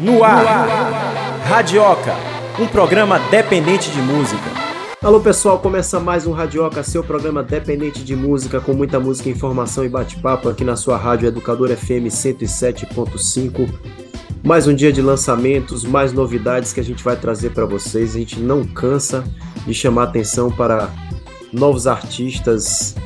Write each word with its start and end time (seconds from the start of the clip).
No 0.00 0.24
ar, 0.24 0.44
Radioca, 1.44 2.16
um 2.58 2.66
programa 2.66 3.20
dependente 3.30 3.88
de 3.92 4.00
música. 4.00 4.42
Alô 5.00 5.20
pessoal, 5.20 5.60
começa 5.60 6.00
mais 6.00 6.26
um 6.26 6.32
Radioca, 6.32 6.82
seu 6.82 7.04
programa 7.04 7.40
dependente 7.40 8.02
de 8.02 8.16
música, 8.16 8.60
com 8.60 8.72
muita 8.72 8.98
música, 8.98 9.28
informação 9.28 9.84
e 9.84 9.88
bate-papo 9.88 10.48
aqui 10.48 10.64
na 10.64 10.74
sua 10.74 10.96
Rádio 10.96 11.28
Educador 11.28 11.68
FM 11.68 12.10
107.5. 12.10 13.68
Mais 14.42 14.66
um 14.66 14.74
dia 14.74 14.92
de 14.92 15.00
lançamentos, 15.00 15.84
mais 15.84 16.12
novidades 16.12 16.72
que 16.72 16.80
a 16.80 16.84
gente 16.84 17.04
vai 17.04 17.14
trazer 17.14 17.50
para 17.50 17.64
vocês. 17.64 18.16
A 18.16 18.18
gente 18.18 18.40
não 18.40 18.64
cansa 18.64 19.22
de 19.64 19.72
chamar 19.72 20.04
atenção 20.04 20.50
para 20.50 20.90
novos 21.52 21.86
artistas 21.86 22.96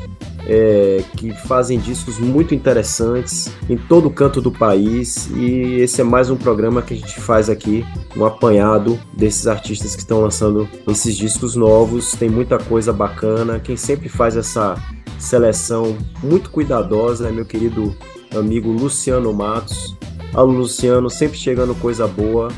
é, 0.47 1.03
que 1.17 1.33
fazem 1.33 1.79
discos 1.79 2.19
muito 2.19 2.55
interessantes 2.55 3.53
em 3.69 3.77
todo 3.77 4.11
canto 4.11 4.41
do 4.41 4.51
país 4.51 5.29
e 5.35 5.81
esse 5.81 6.01
é 6.01 6.05
mais 6.05 6.31
um 6.31 6.37
programa 6.37 6.81
que 6.81 6.95
a 6.95 6.97
gente 6.97 7.21
faz 7.21 7.51
aqui, 7.51 7.85
um 8.17 8.25
apanhado 8.25 8.99
desses 9.13 9.47
artistas 9.47 9.95
que 9.95 10.03
estão 10.03 10.21
lançando 10.21 10.69
esses 10.87 11.17
discos 11.17 11.57
novos. 11.57 12.13
Tem 12.13 12.31
muita 12.31 12.59
coisa 12.59 12.93
bacana. 12.93 13.59
Quem 13.59 13.77
sempre 13.77 14.09
faz 14.09 14.37
essa 14.37 14.77
seleção 15.19 15.97
muito 16.23 16.51
cuidadosa 16.51 17.29
é 17.29 17.33
meu 17.33 17.45
querido 17.45 17.95
amigo 18.35 18.71
Luciano 18.71 19.33
Matos. 19.33 19.97
Alô 20.33 20.53
Luciano, 20.53 21.11
sempre 21.11 21.39
chegando 21.39 21.75
coisa 21.75 22.07
boa 22.07 22.49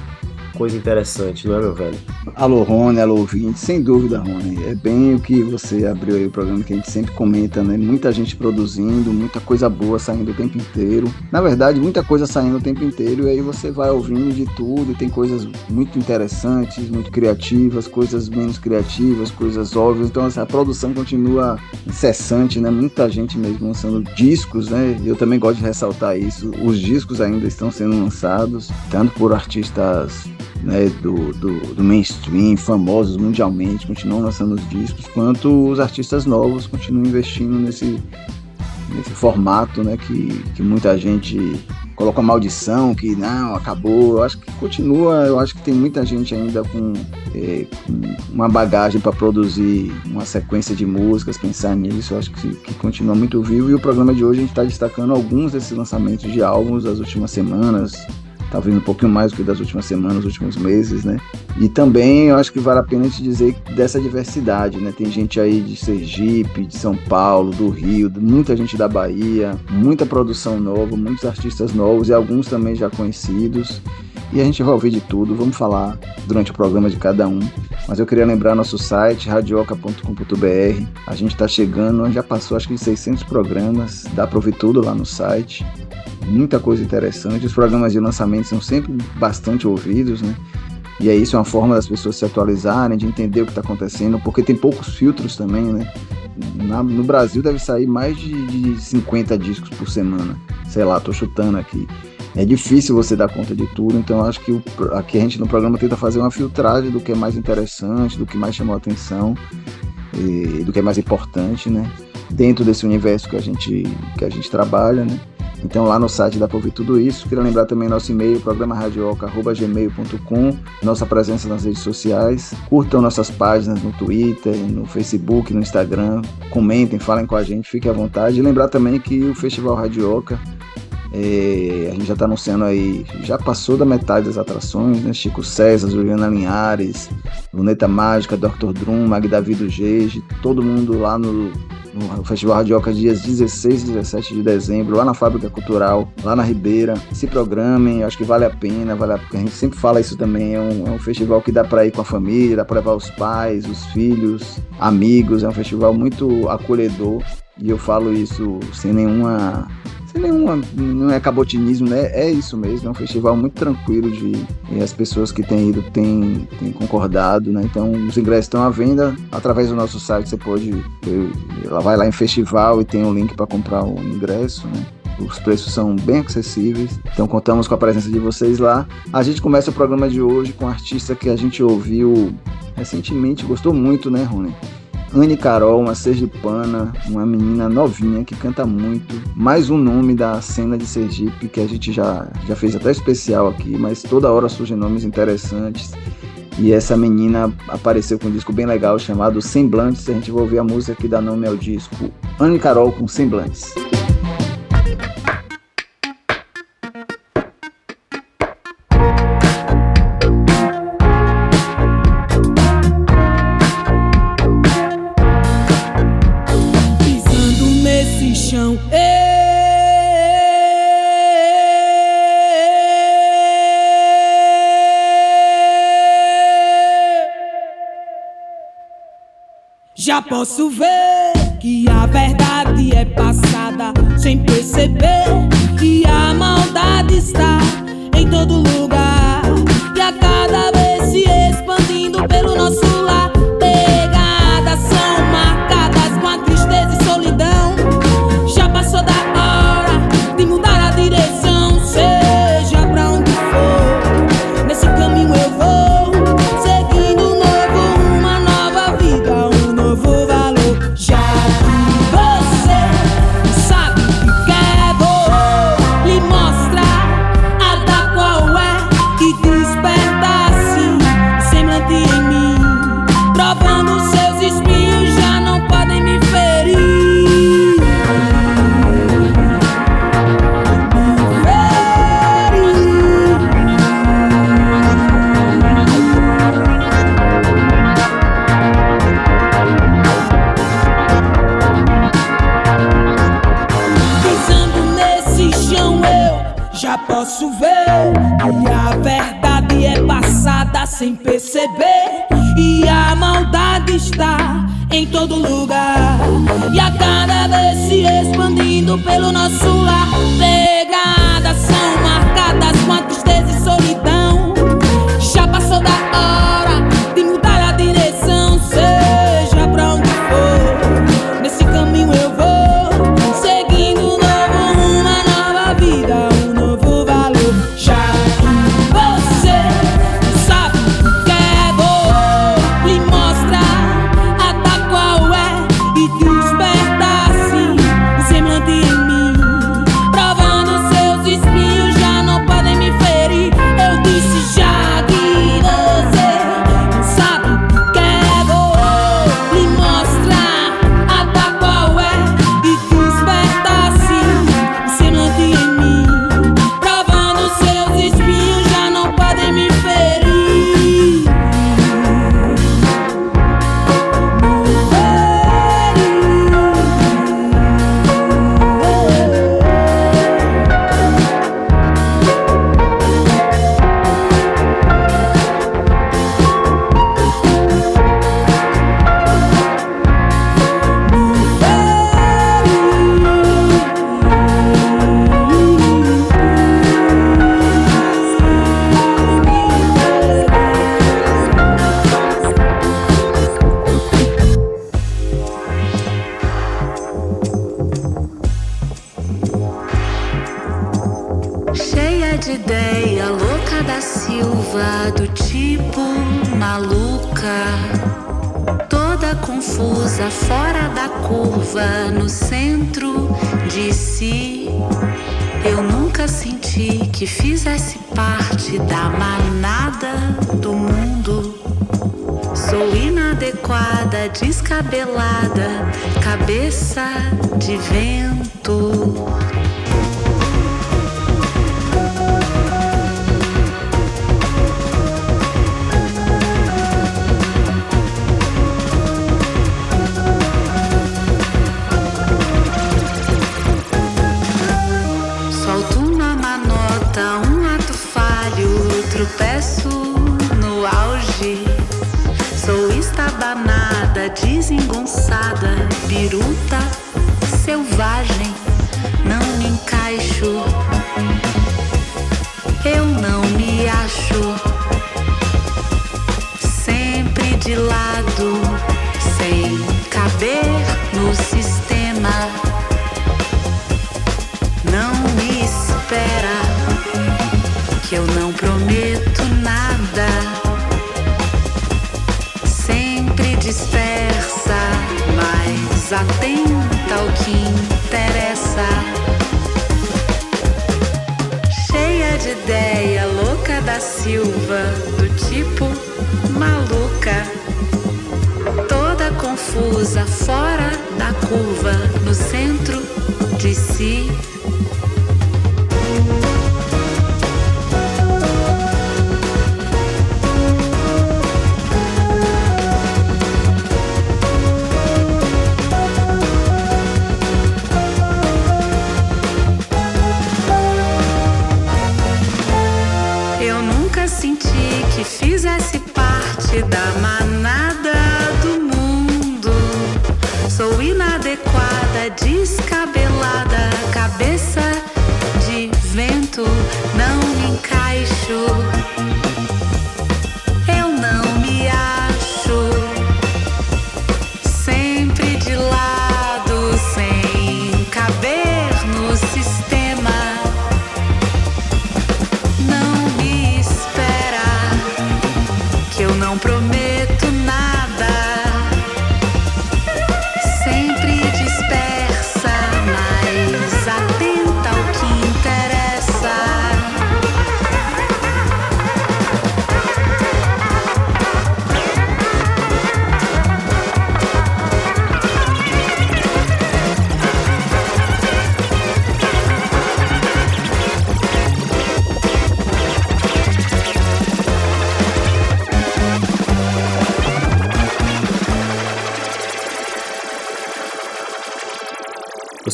coisa 0.59 0.77
interessante, 0.77 1.47
não 1.47 1.55
é, 1.55 1.61
meu 1.61 1.73
velho? 1.73 1.97
Alô, 2.35 2.65
Rony, 2.65 3.01
alô, 3.01 3.19
ouvinte, 3.19 3.61
sem 3.61 3.81
dúvida, 3.81 4.19
Rony. 4.19 4.65
É 4.65 4.75
bem 4.75 5.15
o 5.15 5.21
que 5.21 5.41
você 5.41 5.87
abriu 5.87 6.17
aí 6.17 6.27
o 6.27 6.31
programa 6.31 6.65
que 6.65 6.73
a 6.73 6.77
gente 6.77 6.91
sempre 6.91 7.13
comenta, 7.13 7.63
né? 7.63 7.77
Muita 7.77 8.11
gente 8.11 8.35
produzindo, 8.35 9.13
muita 9.13 9.39
coisa 9.39 9.69
boa 9.69 10.01
saindo 10.01 10.33
o 10.33 10.35
tempo 10.35 10.59
inteiro. 10.59 11.09
Na 11.31 11.41
verdade, 11.41 11.81
muita 11.81 12.03
coisa 12.03 12.27
saindo 12.27 12.57
o 12.57 12.61
tempo 12.61 12.83
inteiro, 12.83 13.29
e 13.29 13.31
aí 13.31 13.41
você 13.41 13.71
vai 13.71 13.89
ouvindo 13.89 14.35
de 14.35 14.47
tudo, 14.57 14.99
tem 14.99 15.09
coisas 15.09 15.47
muito 15.71 15.97
interessantes, 15.97 16.91
muito 16.91 17.13
criativas, 17.13 17.87
coisas 17.87 18.29
menos 18.29 18.59
criativas, 18.59 19.31
coisas 19.31 19.77
óbvias. 19.77 20.09
Então, 20.09 20.27
assim, 20.27 20.41
a 20.41 20.47
produção 20.47 20.93
continua 20.93 21.57
incessante, 21.87 22.59
né? 22.59 22.69
Muita 22.69 23.09
gente 23.09 23.39
mesmo 23.39 23.69
lançando 23.69 24.03
discos, 24.17 24.69
né? 24.69 25.01
Eu 25.05 25.15
também 25.15 25.39
gosto 25.39 25.59
de 25.59 25.65
ressaltar 25.65 26.19
isso. 26.19 26.51
Os 26.65 26.81
discos 26.81 27.21
ainda 27.21 27.47
estão 27.47 27.71
sendo 27.71 27.97
lançados, 27.97 28.73
tanto 28.91 29.13
por 29.13 29.33
artistas 29.33 30.27
né, 30.63 30.91
do, 31.03 31.33
do, 31.35 31.75
do, 31.75 31.85
mainstream, 31.85 32.57
famosos 32.57 33.17
mundialmente, 33.17 33.87
continuam 33.87 34.23
lançando 34.23 34.55
os 34.55 34.69
discos, 34.69 35.07
quanto 35.09 35.71
os 35.71 35.81
artistas 35.81 36.27
novos 36.27 36.67
continuam 36.67 37.07
investindo 37.07 37.59
nesse, 37.59 38.01
nesse 38.95 39.11
formato, 39.11 39.83
né, 39.83 39.97
que, 39.97 40.43
que 40.55 40.63
muita 40.63 40.97
gente 40.99 41.59
coloca 41.99 42.23
maldição, 42.23 42.95
que 42.95 43.17
não, 43.17 43.57
acabou. 43.57 44.19
Eu 44.19 44.23
acho 44.23 44.39
que 44.39 44.53
continua, 44.53 45.27
eu 45.27 45.39
acho 45.39 45.55
que 45.57 45.63
tem 45.63 45.75
muita 45.75 46.07
gente 46.07 46.33
ainda 46.33 46.63
com, 46.63 46.93
é, 47.35 47.67
com 47.85 48.33
uma 48.33 48.49
bagagem 48.49 49.01
para 49.01 49.13
produzir 49.13 49.93
uma 50.07 50.25
sequência 50.25 50.77
de 50.77 50.87
músicas, 50.87 51.37
pensar 51.37 51.75
nisso, 51.75 52.15
eu 52.15 52.19
acho 52.19 52.31
que, 52.31 52.55
que 52.55 52.75
continua 52.75 53.17
muito 53.17 53.43
vivo. 53.43 53.69
E 53.69 53.75
o 53.75 53.81
programa 53.81 54.15
de 54.15 54.25
hoje 54.25 54.39
a 54.39 54.43
gente 54.43 54.51
está 54.51 54.63
destacando 54.63 55.13
alguns 55.13 55.53
desses 55.53 55.73
lançamentos 55.73 56.31
de 56.33 56.41
álbuns 56.41 56.85
das 56.85 57.01
últimas 57.01 57.33
semanas, 57.33 58.07
tá 58.51 58.61
vindo 58.61 58.79
um 58.79 58.83
pouquinho 58.83 59.11
mais 59.11 59.33
do 59.33 59.37
que 59.37 59.43
das 59.43 59.61
últimas 59.61 59.85
semanas, 59.85 60.25
últimos 60.25 60.57
meses, 60.57 61.05
né? 61.05 61.19
E 61.61 61.69
também 61.69 62.27
eu 62.27 62.37
acho 62.37 62.53
que 62.53 62.59
vale 62.59 62.81
a 62.81 62.83
pena 62.83 63.09
te 63.09 63.23
dizer 63.23 63.55
dessa 63.75 64.01
diversidade, 64.01 64.79
né? 64.79 64.93
Tem 64.97 65.11
gente 65.11 65.41
aí 65.41 65.61
de 65.61 65.77
Sergipe, 65.77 66.67
de 66.67 66.77
São 66.77 66.95
Paulo, 66.95 67.51
do 67.53 67.69
Rio, 67.69 68.11
muita 68.19 68.57
gente 68.57 68.77
da 68.77 68.89
Bahia, 68.89 69.59
muita 69.71 70.07
produção 70.07 70.59
nova, 70.59 70.97
muitos 70.97 71.25
artistas 71.25 71.73
novos 71.73 72.09
e 72.09 72.13
alguns 72.13 72.47
também 72.47 72.75
já 72.75 72.89
conhecidos. 72.89 73.81
E 74.33 74.41
a 74.41 74.45
gente 74.45 74.63
vai 74.63 74.75
ouvir 74.75 74.91
de 74.91 75.01
tudo, 75.01 75.35
vamos 75.35 75.57
falar 75.57 75.99
durante 76.27 76.51
o 76.51 76.55
programa 76.55 76.91
de 76.91 76.97
cada 76.97 77.27
um. 77.27 77.41
Mas 77.89 77.99
eu 77.99 78.07
queria 78.07 78.27
lembrar 78.27 78.55
nosso 78.55 78.77
site, 78.77 79.29
radioca.com.br. 79.29 80.87
A 81.07 81.15
gente 81.15 81.33
está 81.33 81.49
chegando, 81.49 82.11
já 82.13 82.23
passou 82.23 82.57
acho 82.57 82.69
que 82.69 82.77
600 82.77 83.23
programas, 83.23 84.05
dá 84.13 84.27
para 84.27 84.37
ouvir 84.37 84.53
tudo 84.53 84.85
lá 84.85 84.95
no 84.95 85.07
site 85.07 85.65
muita 86.29 86.61
coisa 86.61 86.83
interessante. 86.83 87.47
Os 87.47 87.53
programas 87.53 87.93
de 87.93 88.01
lançamento 88.01 88.47
são 88.47 88.61
sempre 88.61 88.93
bastante 89.17 89.67
ouvidos, 89.67 90.23
né? 90.23 90.35
E 91.01 91.09
aí 91.09 91.23
isso 91.23 91.37
é 91.37 91.39
uma 91.39 91.45
forma 91.45 91.75
das 91.75 91.89
pessoas 91.89 92.17
se 92.17 92.25
atualizarem, 92.25 92.99
de 92.99 93.07
entender 93.07 93.43
o 93.43 93.45
que 93.45 93.53
está 93.53 93.61
acontecendo, 93.61 94.19
porque 94.21 94.43
tem 94.43 94.57
poucos 94.57 94.95
filtros 94.97 95.37
também, 95.37 95.63
né? 95.63 95.93
Na, 96.55 96.83
no 96.83 97.03
Brasil 97.03 97.43
deve 97.43 97.59
sair 97.59 97.87
mais 97.87 98.17
de, 98.17 98.47
de 98.47 98.81
50 98.81 99.39
discos 99.39 99.71
por 99.71 99.89
semana. 99.89 100.37
Sei 100.69 100.85
lá, 100.85 101.01
tô 101.01 101.13
chutando 101.13 101.57
aqui. 101.57 101.87
É 102.39 102.45
difícil 102.45 102.95
você 102.95 103.17
dar 103.17 103.29
conta 103.29 103.53
de 103.53 103.67
tudo, 103.75 103.99
então 103.99 104.25
acho 104.25 104.39
que 104.39 104.53
o, 104.53 104.63
aqui 104.93 105.19
a 105.19 105.21
gente 105.21 105.41
no 105.41 105.49
programa 105.49 105.77
tenta 105.77 105.97
fazer 105.97 106.21
uma 106.21 106.31
filtragem 106.31 106.89
do 106.89 107.01
que 107.01 107.11
é 107.11 107.15
mais 107.17 107.37
interessante, 107.37 108.17
do 108.17 108.25
que 108.25 108.37
mais 108.37 108.55
chamou 108.55 108.75
a 108.75 108.77
atenção, 108.79 109.35
e, 110.15 110.63
do 110.63 110.73
que 110.73 110.79
é 110.79 110.83
mais 110.83 110.99
importante, 110.99 111.69
né? 111.69 111.91
Dentro 112.31 112.65
desse 112.65 112.87
universo 112.87 113.29
que 113.29 113.35
a 113.35 113.41
gente, 113.41 113.83
que 114.17 114.25
a 114.25 114.31
gente 114.31 114.49
trabalha, 114.49 115.05
né? 115.05 115.19
Então 115.65 115.85
lá 115.85 115.99
no 115.99 116.09
site 116.09 116.39
dá 116.39 116.47
para 116.47 116.59
ouvir 116.59 116.71
tudo 116.71 117.01
isso. 117.01 117.29
Queria 117.29 117.43
lembrar 117.43 117.67
também 117.67 117.89
nosso 117.89 118.13
e-mail, 118.13 118.41
programaradioca.gmail.com, 118.41 120.57
nossa 120.81 121.05
presença 121.05 121.49
nas 121.49 121.65
redes 121.65 121.81
sociais. 121.81 122.55
Curtam 122.69 123.01
nossas 123.01 123.33
páginas 123.33 123.83
no 123.83 123.91
Twitter, 123.91 124.55
no 124.55 124.87
Facebook, 124.87 125.53
no 125.53 125.59
Instagram. 125.59 126.23
Comentem, 126.51 127.01
falem 127.01 127.27
com 127.27 127.35
a 127.35 127.43
gente, 127.43 127.69
fiquem 127.69 127.91
à 127.91 127.95
vontade. 127.95 128.39
E 128.39 128.43
lembrar 128.43 128.69
também 128.69 129.01
que 129.01 129.25
o 129.25 129.35
Festival 129.35 129.75
Radioca 129.75 130.39
é, 131.13 131.89
a 131.91 131.95
gente 131.95 132.05
já 132.05 132.13
está 132.13 132.27
anunciando 132.27 132.65
aí, 132.65 133.05
já 133.23 133.39
passou 133.39 133.77
da 133.77 133.85
metade 133.85 134.27
das 134.27 134.37
atrações, 134.37 135.03
né? 135.03 135.13
Chico 135.13 135.43
César, 135.43 135.91
Juliana 135.91 136.29
Linhares, 136.29 137.09
Luneta 137.53 137.89
Mágica, 137.89 138.37
Dr. 138.37 138.73
Drum, 138.73 139.07
Magda 139.07 139.41
Vido 139.41 139.69
Gege, 139.69 140.23
todo 140.43 140.63
mundo 140.63 140.99
lá 140.99 141.19
no, 141.19 141.51
no 141.95 142.25
Festival 142.25 142.57
Radioca 142.57 142.93
dias 142.93 143.23
16 143.23 143.85
e 143.85 143.87
17 143.87 144.35
de 144.35 144.43
dezembro, 144.43 144.97
lá 144.97 145.05
na 145.05 145.15
Fábrica 145.15 145.49
Cultural, 145.49 146.13
lá 146.23 146.37
na 146.37 146.43
Ribeira. 146.43 146.95
Se 147.13 147.27
programem, 147.27 148.05
acho 148.05 148.19
que 148.19 148.25
vale 148.25 148.45
a 148.45 148.51
pena, 148.51 148.95
vale 148.95 149.15
a, 149.15 149.21
a 149.33 149.37
gente 149.37 149.53
sempre 149.53 149.79
fala 149.79 150.01
isso 150.01 150.17
também, 150.17 150.55
é 150.55 150.61
um, 150.61 150.89
é 150.89 150.91
um 150.91 150.99
festival 150.99 151.41
que 151.41 151.51
dá 151.51 151.65
para 151.65 151.87
ir 151.87 151.91
com 151.91 152.03
a 152.03 152.05
família, 152.05 152.57
dá 152.57 152.65
para 152.67 152.81
levar 152.81 152.95
os 152.95 153.11
pais, 153.13 153.67
os 153.67 153.87
filhos, 153.87 154.59
amigos, 154.79 155.43
é 155.43 155.49
um 155.49 155.53
festival 155.53 155.95
muito 155.95 156.49
acolhedor. 156.51 157.23
E 157.61 157.71
eu 157.71 157.79
falo 157.79 158.13
isso 158.13 158.61
sem 158.73 158.93
nenhuma 158.93 159.67
nenhuma, 160.19 160.61
não 160.75 161.11
é 161.11 161.21
cabotinismo, 161.21 161.89
né? 161.89 162.11
É 162.13 162.31
isso 162.31 162.57
mesmo, 162.57 162.89
é 162.89 162.91
um 162.91 162.95
festival 162.95 163.37
muito 163.37 163.55
tranquilo 163.55 164.11
de 164.11 164.33
e 164.71 164.83
as 164.83 164.93
pessoas 164.93 165.33
que 165.33 165.43
têm 165.43 165.71
ido 165.71 165.83
têm, 165.91 166.49
têm 166.59 166.73
concordado, 166.73 167.51
né? 167.51 167.63
Então 167.65 167.93
os 167.93 168.17
ingressos 168.17 168.45
estão 168.45 168.63
à 168.63 168.71
venda 168.71 169.17
através 169.33 169.69
do 169.69 169.75
nosso 169.75 169.99
site, 169.99 170.29
você 170.29 170.37
pode 170.37 170.85
ela 171.65 171.81
vai 171.81 171.97
lá 171.97 172.07
em 172.07 172.13
festival 172.13 172.81
e 172.81 172.85
tem 172.85 173.05
um 173.05 173.13
link 173.13 173.35
para 173.35 173.47
comprar 173.47 173.85
o 173.85 173.99
ingresso, 174.01 174.67
né? 174.69 174.87
Os 175.19 175.39
preços 175.41 175.73
são 175.73 175.97
bem 175.97 176.19
acessíveis, 176.19 177.01
então 177.13 177.27
contamos 177.27 177.67
com 177.67 177.75
a 177.75 177.79
presença 177.79 178.09
de 178.09 178.19
vocês 178.21 178.61
lá. 178.61 178.87
A 179.13 179.23
gente 179.23 179.43
começa 179.43 179.71
o 179.71 179.75
programa 179.75 180.09
de 180.09 180.23
hoje 180.23 180.53
com 180.53 180.65
um 180.65 180.69
artista 180.69 181.15
que 181.15 181.29
a 181.29 181.37
gente 181.37 181.61
ouviu 181.63 182.33
recentemente, 182.77 183.45
gostou 183.45 183.75
muito, 183.75 184.11
né, 184.11 184.23
Rony? 184.23 184.55
Anne 185.15 185.37
Carol, 185.37 185.81
uma 185.81 185.95
sergipana, 185.95 186.93
uma 187.07 187.25
menina 187.25 187.69
novinha 187.69 188.25
que 188.25 188.37
canta 188.37 188.67
muito. 188.67 189.23
Mais 189.35 189.71
um 189.71 189.79
nome 189.79 190.15
da 190.15 190.41
cena 190.43 190.77
de 190.77 190.87
Sergipe 190.87 191.49
que 191.49 191.61
a 191.61 191.67
gente 191.67 191.93
já, 191.93 192.29
já 192.47 192.55
fez 192.55 192.77
até 192.77 192.91
especial 192.91 193.49
aqui, 193.49 193.71
mas 193.71 194.03
toda 194.03 194.31
hora 194.31 194.49
surgem 194.49 194.77
nomes 194.77 195.05
interessantes. 195.05 195.93
E 196.59 196.73
essa 196.73 196.97
menina 196.97 197.53
apareceu 197.69 198.19
com 198.19 198.29
um 198.29 198.33
disco 198.33 198.53
bem 198.53 198.67
legal 198.67 198.99
chamado 198.99 199.41
Semblantes. 199.41 200.09
A 200.09 200.13
gente 200.13 200.31
vai 200.31 200.43
ouvir 200.43 200.59
a 200.59 200.65
música 200.65 200.95
que 200.95 201.09
dá 201.09 201.21
nome 201.21 201.47
ao 201.47 201.57
disco. 201.57 202.11
Anne 202.39 202.59
Carol 202.59 202.93
com 202.93 203.09
Semblantes. 203.09 203.75
Posso 230.23 230.69
ver 230.69 231.59
que 231.61 231.89
a 231.89 232.05
verdade 232.07 232.95
é 232.95 233.05
passada 233.05 233.93
sem 234.19 234.39
perceber 234.39 235.25
que 235.79 236.05
a 236.07 236.35
maldade 236.35 237.17
está 237.17 237.59
em 238.17 238.29
todo 238.29 238.57
lugar 238.57 239.28
descabelada, 424.29 425.69
cabeça 426.23 427.07
de 427.59 427.77
vento. 427.77 428.28
Silva 494.29 494.83
do 495.17 495.27
tipo 495.49 495.87
maluca, 496.51 497.47
toda 498.87 499.31
confusa, 499.41 500.27
fora 500.27 500.91
da 501.17 501.33
curva. 501.49 502.08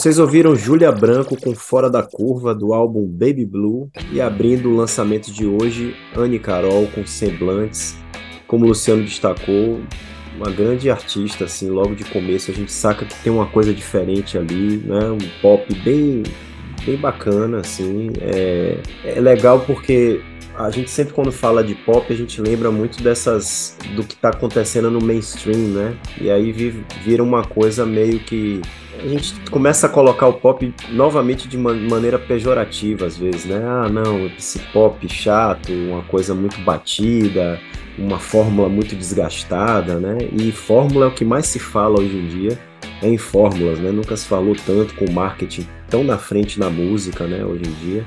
Vocês 0.04 0.18
ouviram 0.18 0.54
Júlia 0.54 0.92
Branco 0.92 1.34
com 1.34 1.54
Fora 1.54 1.88
da 1.88 2.02
Curva 2.02 2.54
do 2.54 2.74
álbum 2.74 3.06
Baby 3.06 3.46
Blue 3.46 3.90
e 4.12 4.20
abrindo 4.20 4.68
o 4.68 4.76
lançamento 4.76 5.32
de 5.32 5.46
hoje, 5.46 5.96
Anne 6.14 6.38
Carol 6.38 6.86
com 6.88 7.06
Semblantes. 7.06 7.96
Como 8.46 8.66
o 8.66 8.68
Luciano 8.68 9.02
destacou, 9.02 9.80
uma 10.36 10.50
grande 10.50 10.90
artista, 10.90 11.46
assim, 11.46 11.70
logo 11.70 11.94
de 11.94 12.04
começo 12.04 12.50
a 12.50 12.54
gente 12.54 12.70
saca 12.70 13.06
que 13.06 13.14
tem 13.22 13.32
uma 13.32 13.46
coisa 13.46 13.72
diferente 13.72 14.36
ali, 14.36 14.76
né? 14.76 15.08
Um 15.08 15.40
pop 15.40 15.74
bem, 15.82 16.22
bem 16.84 16.98
bacana, 16.98 17.60
assim. 17.60 18.10
É, 18.20 18.76
é 19.06 19.20
legal 19.22 19.60
porque 19.60 20.20
a 20.56 20.70
gente 20.70 20.90
sempre 20.90 21.12
quando 21.12 21.32
fala 21.32 21.62
de 21.64 21.74
pop, 21.74 22.12
a 22.12 22.16
gente 22.16 22.40
lembra 22.40 22.70
muito 22.70 23.02
dessas 23.02 23.76
do 23.96 24.04
que 24.04 24.14
está 24.14 24.28
acontecendo 24.28 24.90
no 24.90 25.00
mainstream, 25.00 25.68
né? 25.68 25.96
E 26.20 26.30
aí 26.30 26.52
vira 26.52 27.22
uma 27.22 27.44
coisa 27.44 27.84
meio 27.84 28.20
que 28.20 28.60
a 29.02 29.06
gente 29.08 29.34
começa 29.50 29.86
a 29.86 29.90
colocar 29.90 30.28
o 30.28 30.34
pop 30.34 30.72
novamente 30.90 31.48
de 31.48 31.58
maneira 31.58 32.18
pejorativa 32.18 33.06
às 33.06 33.16
vezes, 33.16 33.44
né? 33.44 33.60
Ah, 33.64 33.88
não, 33.88 34.26
esse 34.26 34.58
pop 34.72 35.06
chato, 35.08 35.72
uma 35.72 36.02
coisa 36.02 36.34
muito 36.34 36.60
batida, 36.60 37.60
uma 37.98 38.18
fórmula 38.18 38.68
muito 38.68 38.94
desgastada, 38.94 39.98
né? 39.98 40.18
E 40.32 40.52
fórmula 40.52 41.06
é 41.06 41.08
o 41.08 41.12
que 41.12 41.24
mais 41.24 41.46
se 41.46 41.58
fala 41.58 42.00
hoje 42.00 42.16
em 42.16 42.26
dia, 42.28 42.58
é 43.02 43.08
em 43.08 43.18
fórmulas, 43.18 43.80
né? 43.80 43.90
Nunca 43.90 44.16
se 44.16 44.26
falou 44.26 44.54
tanto 44.64 44.94
com 44.94 45.10
marketing 45.10 45.66
tão 45.90 46.04
na 46.04 46.16
frente 46.16 46.60
na 46.60 46.70
música, 46.70 47.26
né? 47.26 47.44
Hoje 47.44 47.64
em 47.66 47.72
dia. 47.84 48.06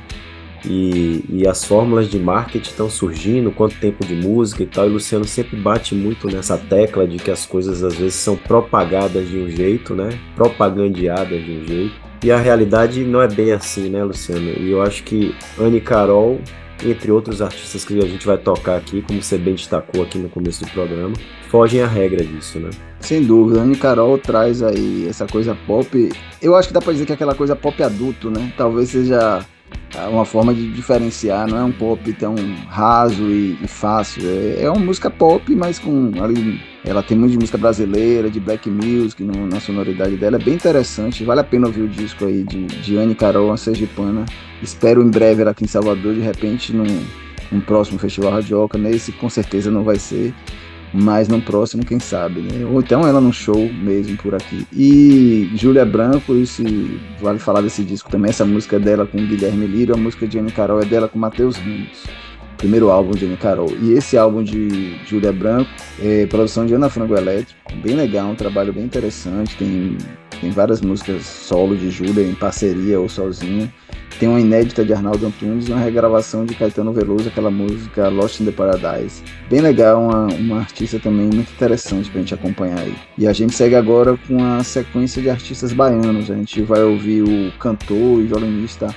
E, 0.69 1.24
e, 1.29 1.47
as 1.47 1.63
fórmulas 1.63 2.09
de 2.09 2.19
marketing 2.19 2.69
estão 2.69 2.89
surgindo, 2.89 3.51
quanto 3.51 3.79
tempo 3.79 4.05
de 4.05 4.15
música 4.15 4.63
e 4.63 4.65
tal. 4.65 4.86
E 4.86 4.89
o 4.89 4.93
Luciano 4.93 5.24
sempre 5.24 5.55
bate 5.55 5.95
muito 5.95 6.27
nessa 6.27 6.57
tecla 6.57 7.07
de 7.07 7.17
que 7.17 7.31
as 7.31 7.45
coisas 7.45 7.83
às 7.83 7.95
vezes 7.95 8.15
são 8.15 8.36
propagadas 8.36 9.29
de 9.29 9.38
um 9.38 9.50
jeito, 9.50 9.95
né? 9.95 10.09
Propagandeadas 10.36 11.43
de 11.43 11.51
um 11.51 11.65
jeito. 11.65 11.95
E 12.24 12.31
a 12.31 12.38
realidade 12.38 13.03
não 13.05 13.21
é 13.21 13.27
bem 13.27 13.51
assim, 13.51 13.89
né, 13.89 14.03
Luciano? 14.03 14.50
E 14.59 14.71
eu 14.71 14.81
acho 14.81 15.03
que 15.03 15.33
Anne 15.57 15.79
Carol, 15.79 16.41
entre 16.83 17.12
outros 17.12 17.41
artistas 17.41 17.86
que 17.86 17.97
a 17.97 18.07
gente 18.07 18.25
vai 18.25 18.38
tocar 18.38 18.75
aqui, 18.75 19.01
como 19.01 19.21
você 19.21 19.38
bem 19.38 19.53
destacou 19.53 20.03
aqui 20.03 20.17
no 20.17 20.27
começo 20.27 20.65
do 20.65 20.71
programa, 20.71 21.13
fogem 21.50 21.81
à 21.81 21.88
regra 21.88 22.25
disso, 22.25 22.59
né? 22.59 22.71
Sem 23.00 23.24
dúvida, 23.24 23.62
Anne 23.62 23.75
Carol 23.77 24.17
traz 24.17 24.62
aí 24.62 25.07
essa 25.07 25.25
coisa 25.27 25.55
pop. 25.65 26.12
Eu 26.41 26.55
acho 26.55 26.67
que 26.67 26.74
dá 26.74 26.81
pra 26.81 26.91
dizer 26.91 27.05
que 27.05 27.13
é 27.13 27.15
aquela 27.15 27.36
coisa 27.36 27.55
pop 27.55 27.81
adulto, 27.81 28.29
né? 28.29 28.51
Talvez 28.57 28.89
seja 28.89 29.45
uma 30.09 30.25
forma 30.25 30.53
de 30.53 30.71
diferenciar, 30.71 31.47
não 31.47 31.57
é 31.57 31.63
um 31.63 31.71
pop 31.71 32.12
tão 32.13 32.36
raso 32.67 33.24
e, 33.24 33.57
e 33.62 33.67
fácil. 33.67 34.24
É, 34.25 34.63
é, 34.63 34.69
uma 34.69 34.83
música 34.83 35.09
pop, 35.09 35.55
mas 35.55 35.79
com 35.79 36.12
ali. 36.21 36.62
Ela 36.86 37.03
tem 37.03 37.17
muito 37.17 37.31
de 37.31 37.38
música 37.38 37.57
brasileira, 37.57 38.29
de 38.29 38.39
black 38.39 38.69
music 38.69 39.21
no, 39.24 39.45
na 39.47 39.59
sonoridade 39.59 40.15
dela. 40.15 40.38
É 40.38 40.39
bem 40.39 40.53
interessante. 40.53 41.24
Vale 41.24 41.41
a 41.41 41.43
pena 41.43 41.67
ouvir 41.67 41.81
o 41.81 41.88
disco 41.88 42.25
aí 42.25 42.43
de, 42.43 42.65
de 42.65 42.97
Anne 42.97 43.15
Carol, 43.15 43.51
a 43.51 43.57
sergipana. 43.57 44.25
Espero 44.62 45.01
em 45.01 45.09
breve 45.09 45.41
ela 45.41 45.51
aqui 45.51 45.65
em 45.65 45.67
Salvador, 45.67 46.13
de 46.13 46.21
repente, 46.21 46.74
num, 46.74 47.03
num 47.51 47.59
próximo 47.59 48.00
festival 48.00 48.31
radioca. 48.31 48.77
Nesse 48.77 49.12
com 49.12 49.29
certeza 49.29 49.69
não 49.69 49.83
vai 49.83 49.97
ser 49.97 50.33
mas 50.94 51.27
no 51.27 51.41
próximo, 51.41 51.86
quem 51.86 52.00
sabe, 52.00 52.41
né? 52.41 52.65
Ou 52.65 52.79
então 52.79 53.08
ela 53.08 53.20
num 53.20 53.32
show 53.32 53.70
mesmo 53.72 54.17
por 54.17 54.34
aqui. 54.34 54.65
E 54.74 55.51
Júlia 55.56 55.86
Branco, 55.86 56.36
e 56.36 56.46
se 56.46 57.00
vale 57.22 57.39
falar 57.39 57.62
desse 57.62 57.84
disco 57.84 58.10
também, 58.10 58.29
essa 58.29 58.46
música 58.46 58.77
é 58.77 58.79
dela 58.79 59.06
com 59.06 59.17
Guilherme 59.17 59.67
Lírio, 59.67 59.96
a 59.96 59.98
música 59.98 60.27
de 60.27 60.39
Anne 60.39 60.51
Carol 60.51 60.82
é 60.82 60.86
dela 60.86 61.08
com 61.08 61.20
Matheus 61.20 61.58
Ramos. 61.58 62.06
Primeiro 62.58 62.89
álbum 62.89 63.12
de 63.12 63.25
Anne 63.25 63.38
Carol. 63.38 63.72
E 63.82 63.91
esse 63.91 64.17
álbum 64.17 64.41
de 64.41 64.96
Júlia 65.06 65.32
Branco 65.32 65.70
é 66.01 66.25
produção 66.25 66.65
de 66.65 66.74
Ana 66.74 66.89
Frango 66.89 67.15
Elétrico, 67.15 67.53
bem 67.84 67.96
legal, 67.96 68.29
um 68.29 68.36
trabalho 68.36 68.74
bem 68.74 68.84
interessante. 68.84 69.56
Tem, 69.58 69.96
tem 70.41 70.50
várias 70.50 70.82
músicas 70.82 71.24
solo 71.24 71.75
de 71.75 71.91
Júlia 71.91 72.24
em 72.24 72.34
parceria 72.34 73.00
ou 73.00 73.08
sozinha. 73.08 73.72
Tem 74.19 74.27
uma 74.27 74.39
inédita 74.39 74.83
de 74.83 74.93
Arnaldo 74.93 75.27
Antunes 75.27 75.67
e 75.67 75.71
uma 75.71 75.79
regravação 75.79 76.43
de 76.43 76.55
Caetano 76.55 76.91
Veloso, 76.91 77.29
aquela 77.29 77.51
música 77.51 78.09
Lost 78.09 78.39
in 78.39 78.45
the 78.45 78.51
Paradise. 78.51 79.21
Bem 79.50 79.62
legal, 79.62 80.01
uma, 80.01 80.25
uma 80.25 80.57
artista 80.59 81.00
também 81.00 81.27
muito 81.27 81.51
interessante 81.51 82.09
pra 82.09 82.19
gente 82.19 82.33
acompanhar 82.33 82.79
aí. 82.79 82.95
E 83.17 83.27
a 83.27 83.33
gente 83.33 83.53
segue 83.53 83.75
agora 83.75 84.17
com 84.27 84.43
a 84.43 84.63
sequência 84.63 85.21
de 85.21 85.29
artistas 85.29 85.71
baianos. 85.71 86.31
A 86.31 86.36
gente 86.36 86.62
vai 86.63 86.83
ouvir 86.83 87.21
o 87.21 87.51
cantor 87.59 88.21
e 88.21 88.24
violinista 88.24 88.88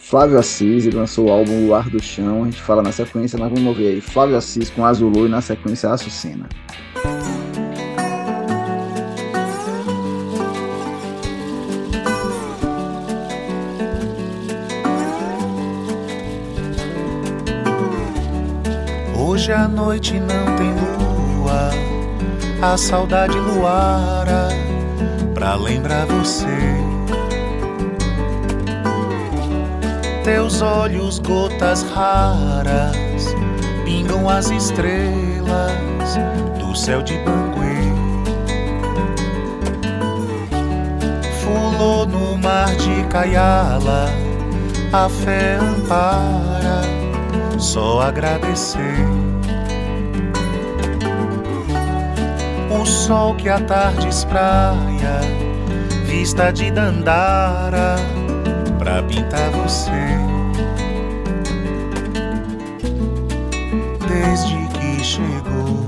Flávio 0.00 0.38
Assis, 0.38 0.86
ele 0.86 0.96
lançou 0.96 1.26
o 1.26 1.30
álbum 1.30 1.66
O 1.66 1.74
Ar 1.74 1.90
do 1.90 2.02
Chão. 2.02 2.42
A 2.42 2.44
gente 2.46 2.62
fala 2.62 2.82
na 2.82 2.92
sequência, 2.92 3.38
nós 3.38 3.50
vamos 3.50 3.66
ouvir 3.66 3.88
aí 3.88 4.00
Flávio 4.00 4.36
Assis 4.36 4.70
com 4.70 4.84
Azulô 4.84 5.26
e 5.26 5.28
na 5.28 5.40
sequência 5.40 5.90
Açucena. 5.90 6.48
Hoje 19.44 19.52
a 19.52 19.68
noite 19.68 20.18
não 20.18 20.56
tem 20.56 20.72
lua, 20.72 21.70
a 22.62 22.78
saudade 22.78 23.38
luara 23.38 24.48
pra 25.34 25.54
lembrar 25.54 26.06
você. 26.06 26.46
Teus 30.24 30.62
olhos, 30.62 31.18
gotas 31.18 31.82
raras, 31.82 33.34
pingam 33.84 34.30
as 34.30 34.50
estrelas 34.50 36.16
do 36.58 36.74
céu 36.74 37.02
de 37.02 37.18
Banguê. 37.18 37.92
Fulou 41.42 42.06
no 42.06 42.38
mar 42.38 42.74
de 42.76 43.04
Caiala, 43.10 44.08
a 44.90 45.06
fé 45.10 45.56
ampara, 45.56 46.80
só 47.58 48.00
agradecer. 48.00 49.33
O 52.84 52.86
sol 52.86 53.34
que 53.36 53.48
à 53.48 53.58
tarde 53.60 54.08
espraia, 54.08 55.18
vista 56.04 56.52
de 56.52 56.70
Dandara, 56.70 57.96
pra 58.78 59.02
pintar 59.02 59.50
você. 59.52 59.90
Desde 64.06 64.68
que 64.74 65.02
chegou 65.02 65.86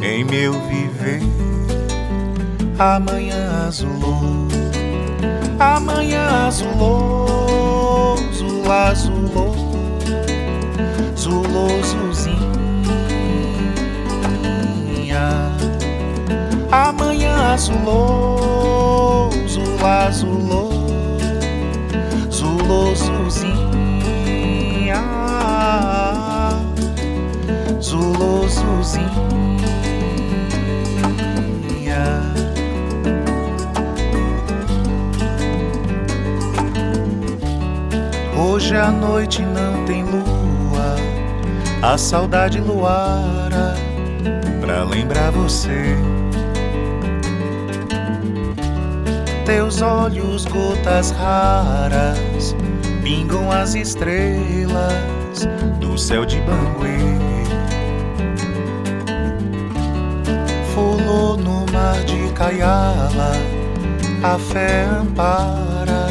em 0.00 0.22
meu 0.22 0.52
viver, 0.68 1.22
amanhã 2.78 3.66
azulou, 3.66 4.46
amanhã 5.58 6.46
azulou, 6.46 8.16
zulá, 8.32 8.94
zulou, 8.94 9.56
zulou, 11.16 11.82
Amanhã 16.70 17.54
azulou, 17.54 19.30
zulá, 19.48 20.06
azulou, 20.06 20.70
zulou. 22.30 22.78
Hoje 38.36 38.76
a 38.76 38.90
noite 38.90 39.40
não 39.40 39.84
tem 39.84 40.02
lua, 40.02 40.96
a 41.80 41.96
saudade 41.96 42.60
luara 42.60 43.74
pra 44.60 44.84
lembrar 44.84 45.30
você. 45.30 45.96
Teus 49.48 49.80
olhos, 49.80 50.44
gotas 50.44 51.10
raras, 51.10 52.54
pingam 53.02 53.50
as 53.50 53.74
estrelas 53.74 55.48
do 55.80 55.96
céu 55.96 56.26
de 56.26 56.38
Banguê. 56.42 56.98
Fulou 60.74 61.38
no 61.38 61.64
mar 61.72 61.96
de 62.04 62.30
Caiala, 62.34 63.32
a 64.22 64.38
fé 64.38 64.84
ampara, 64.84 66.08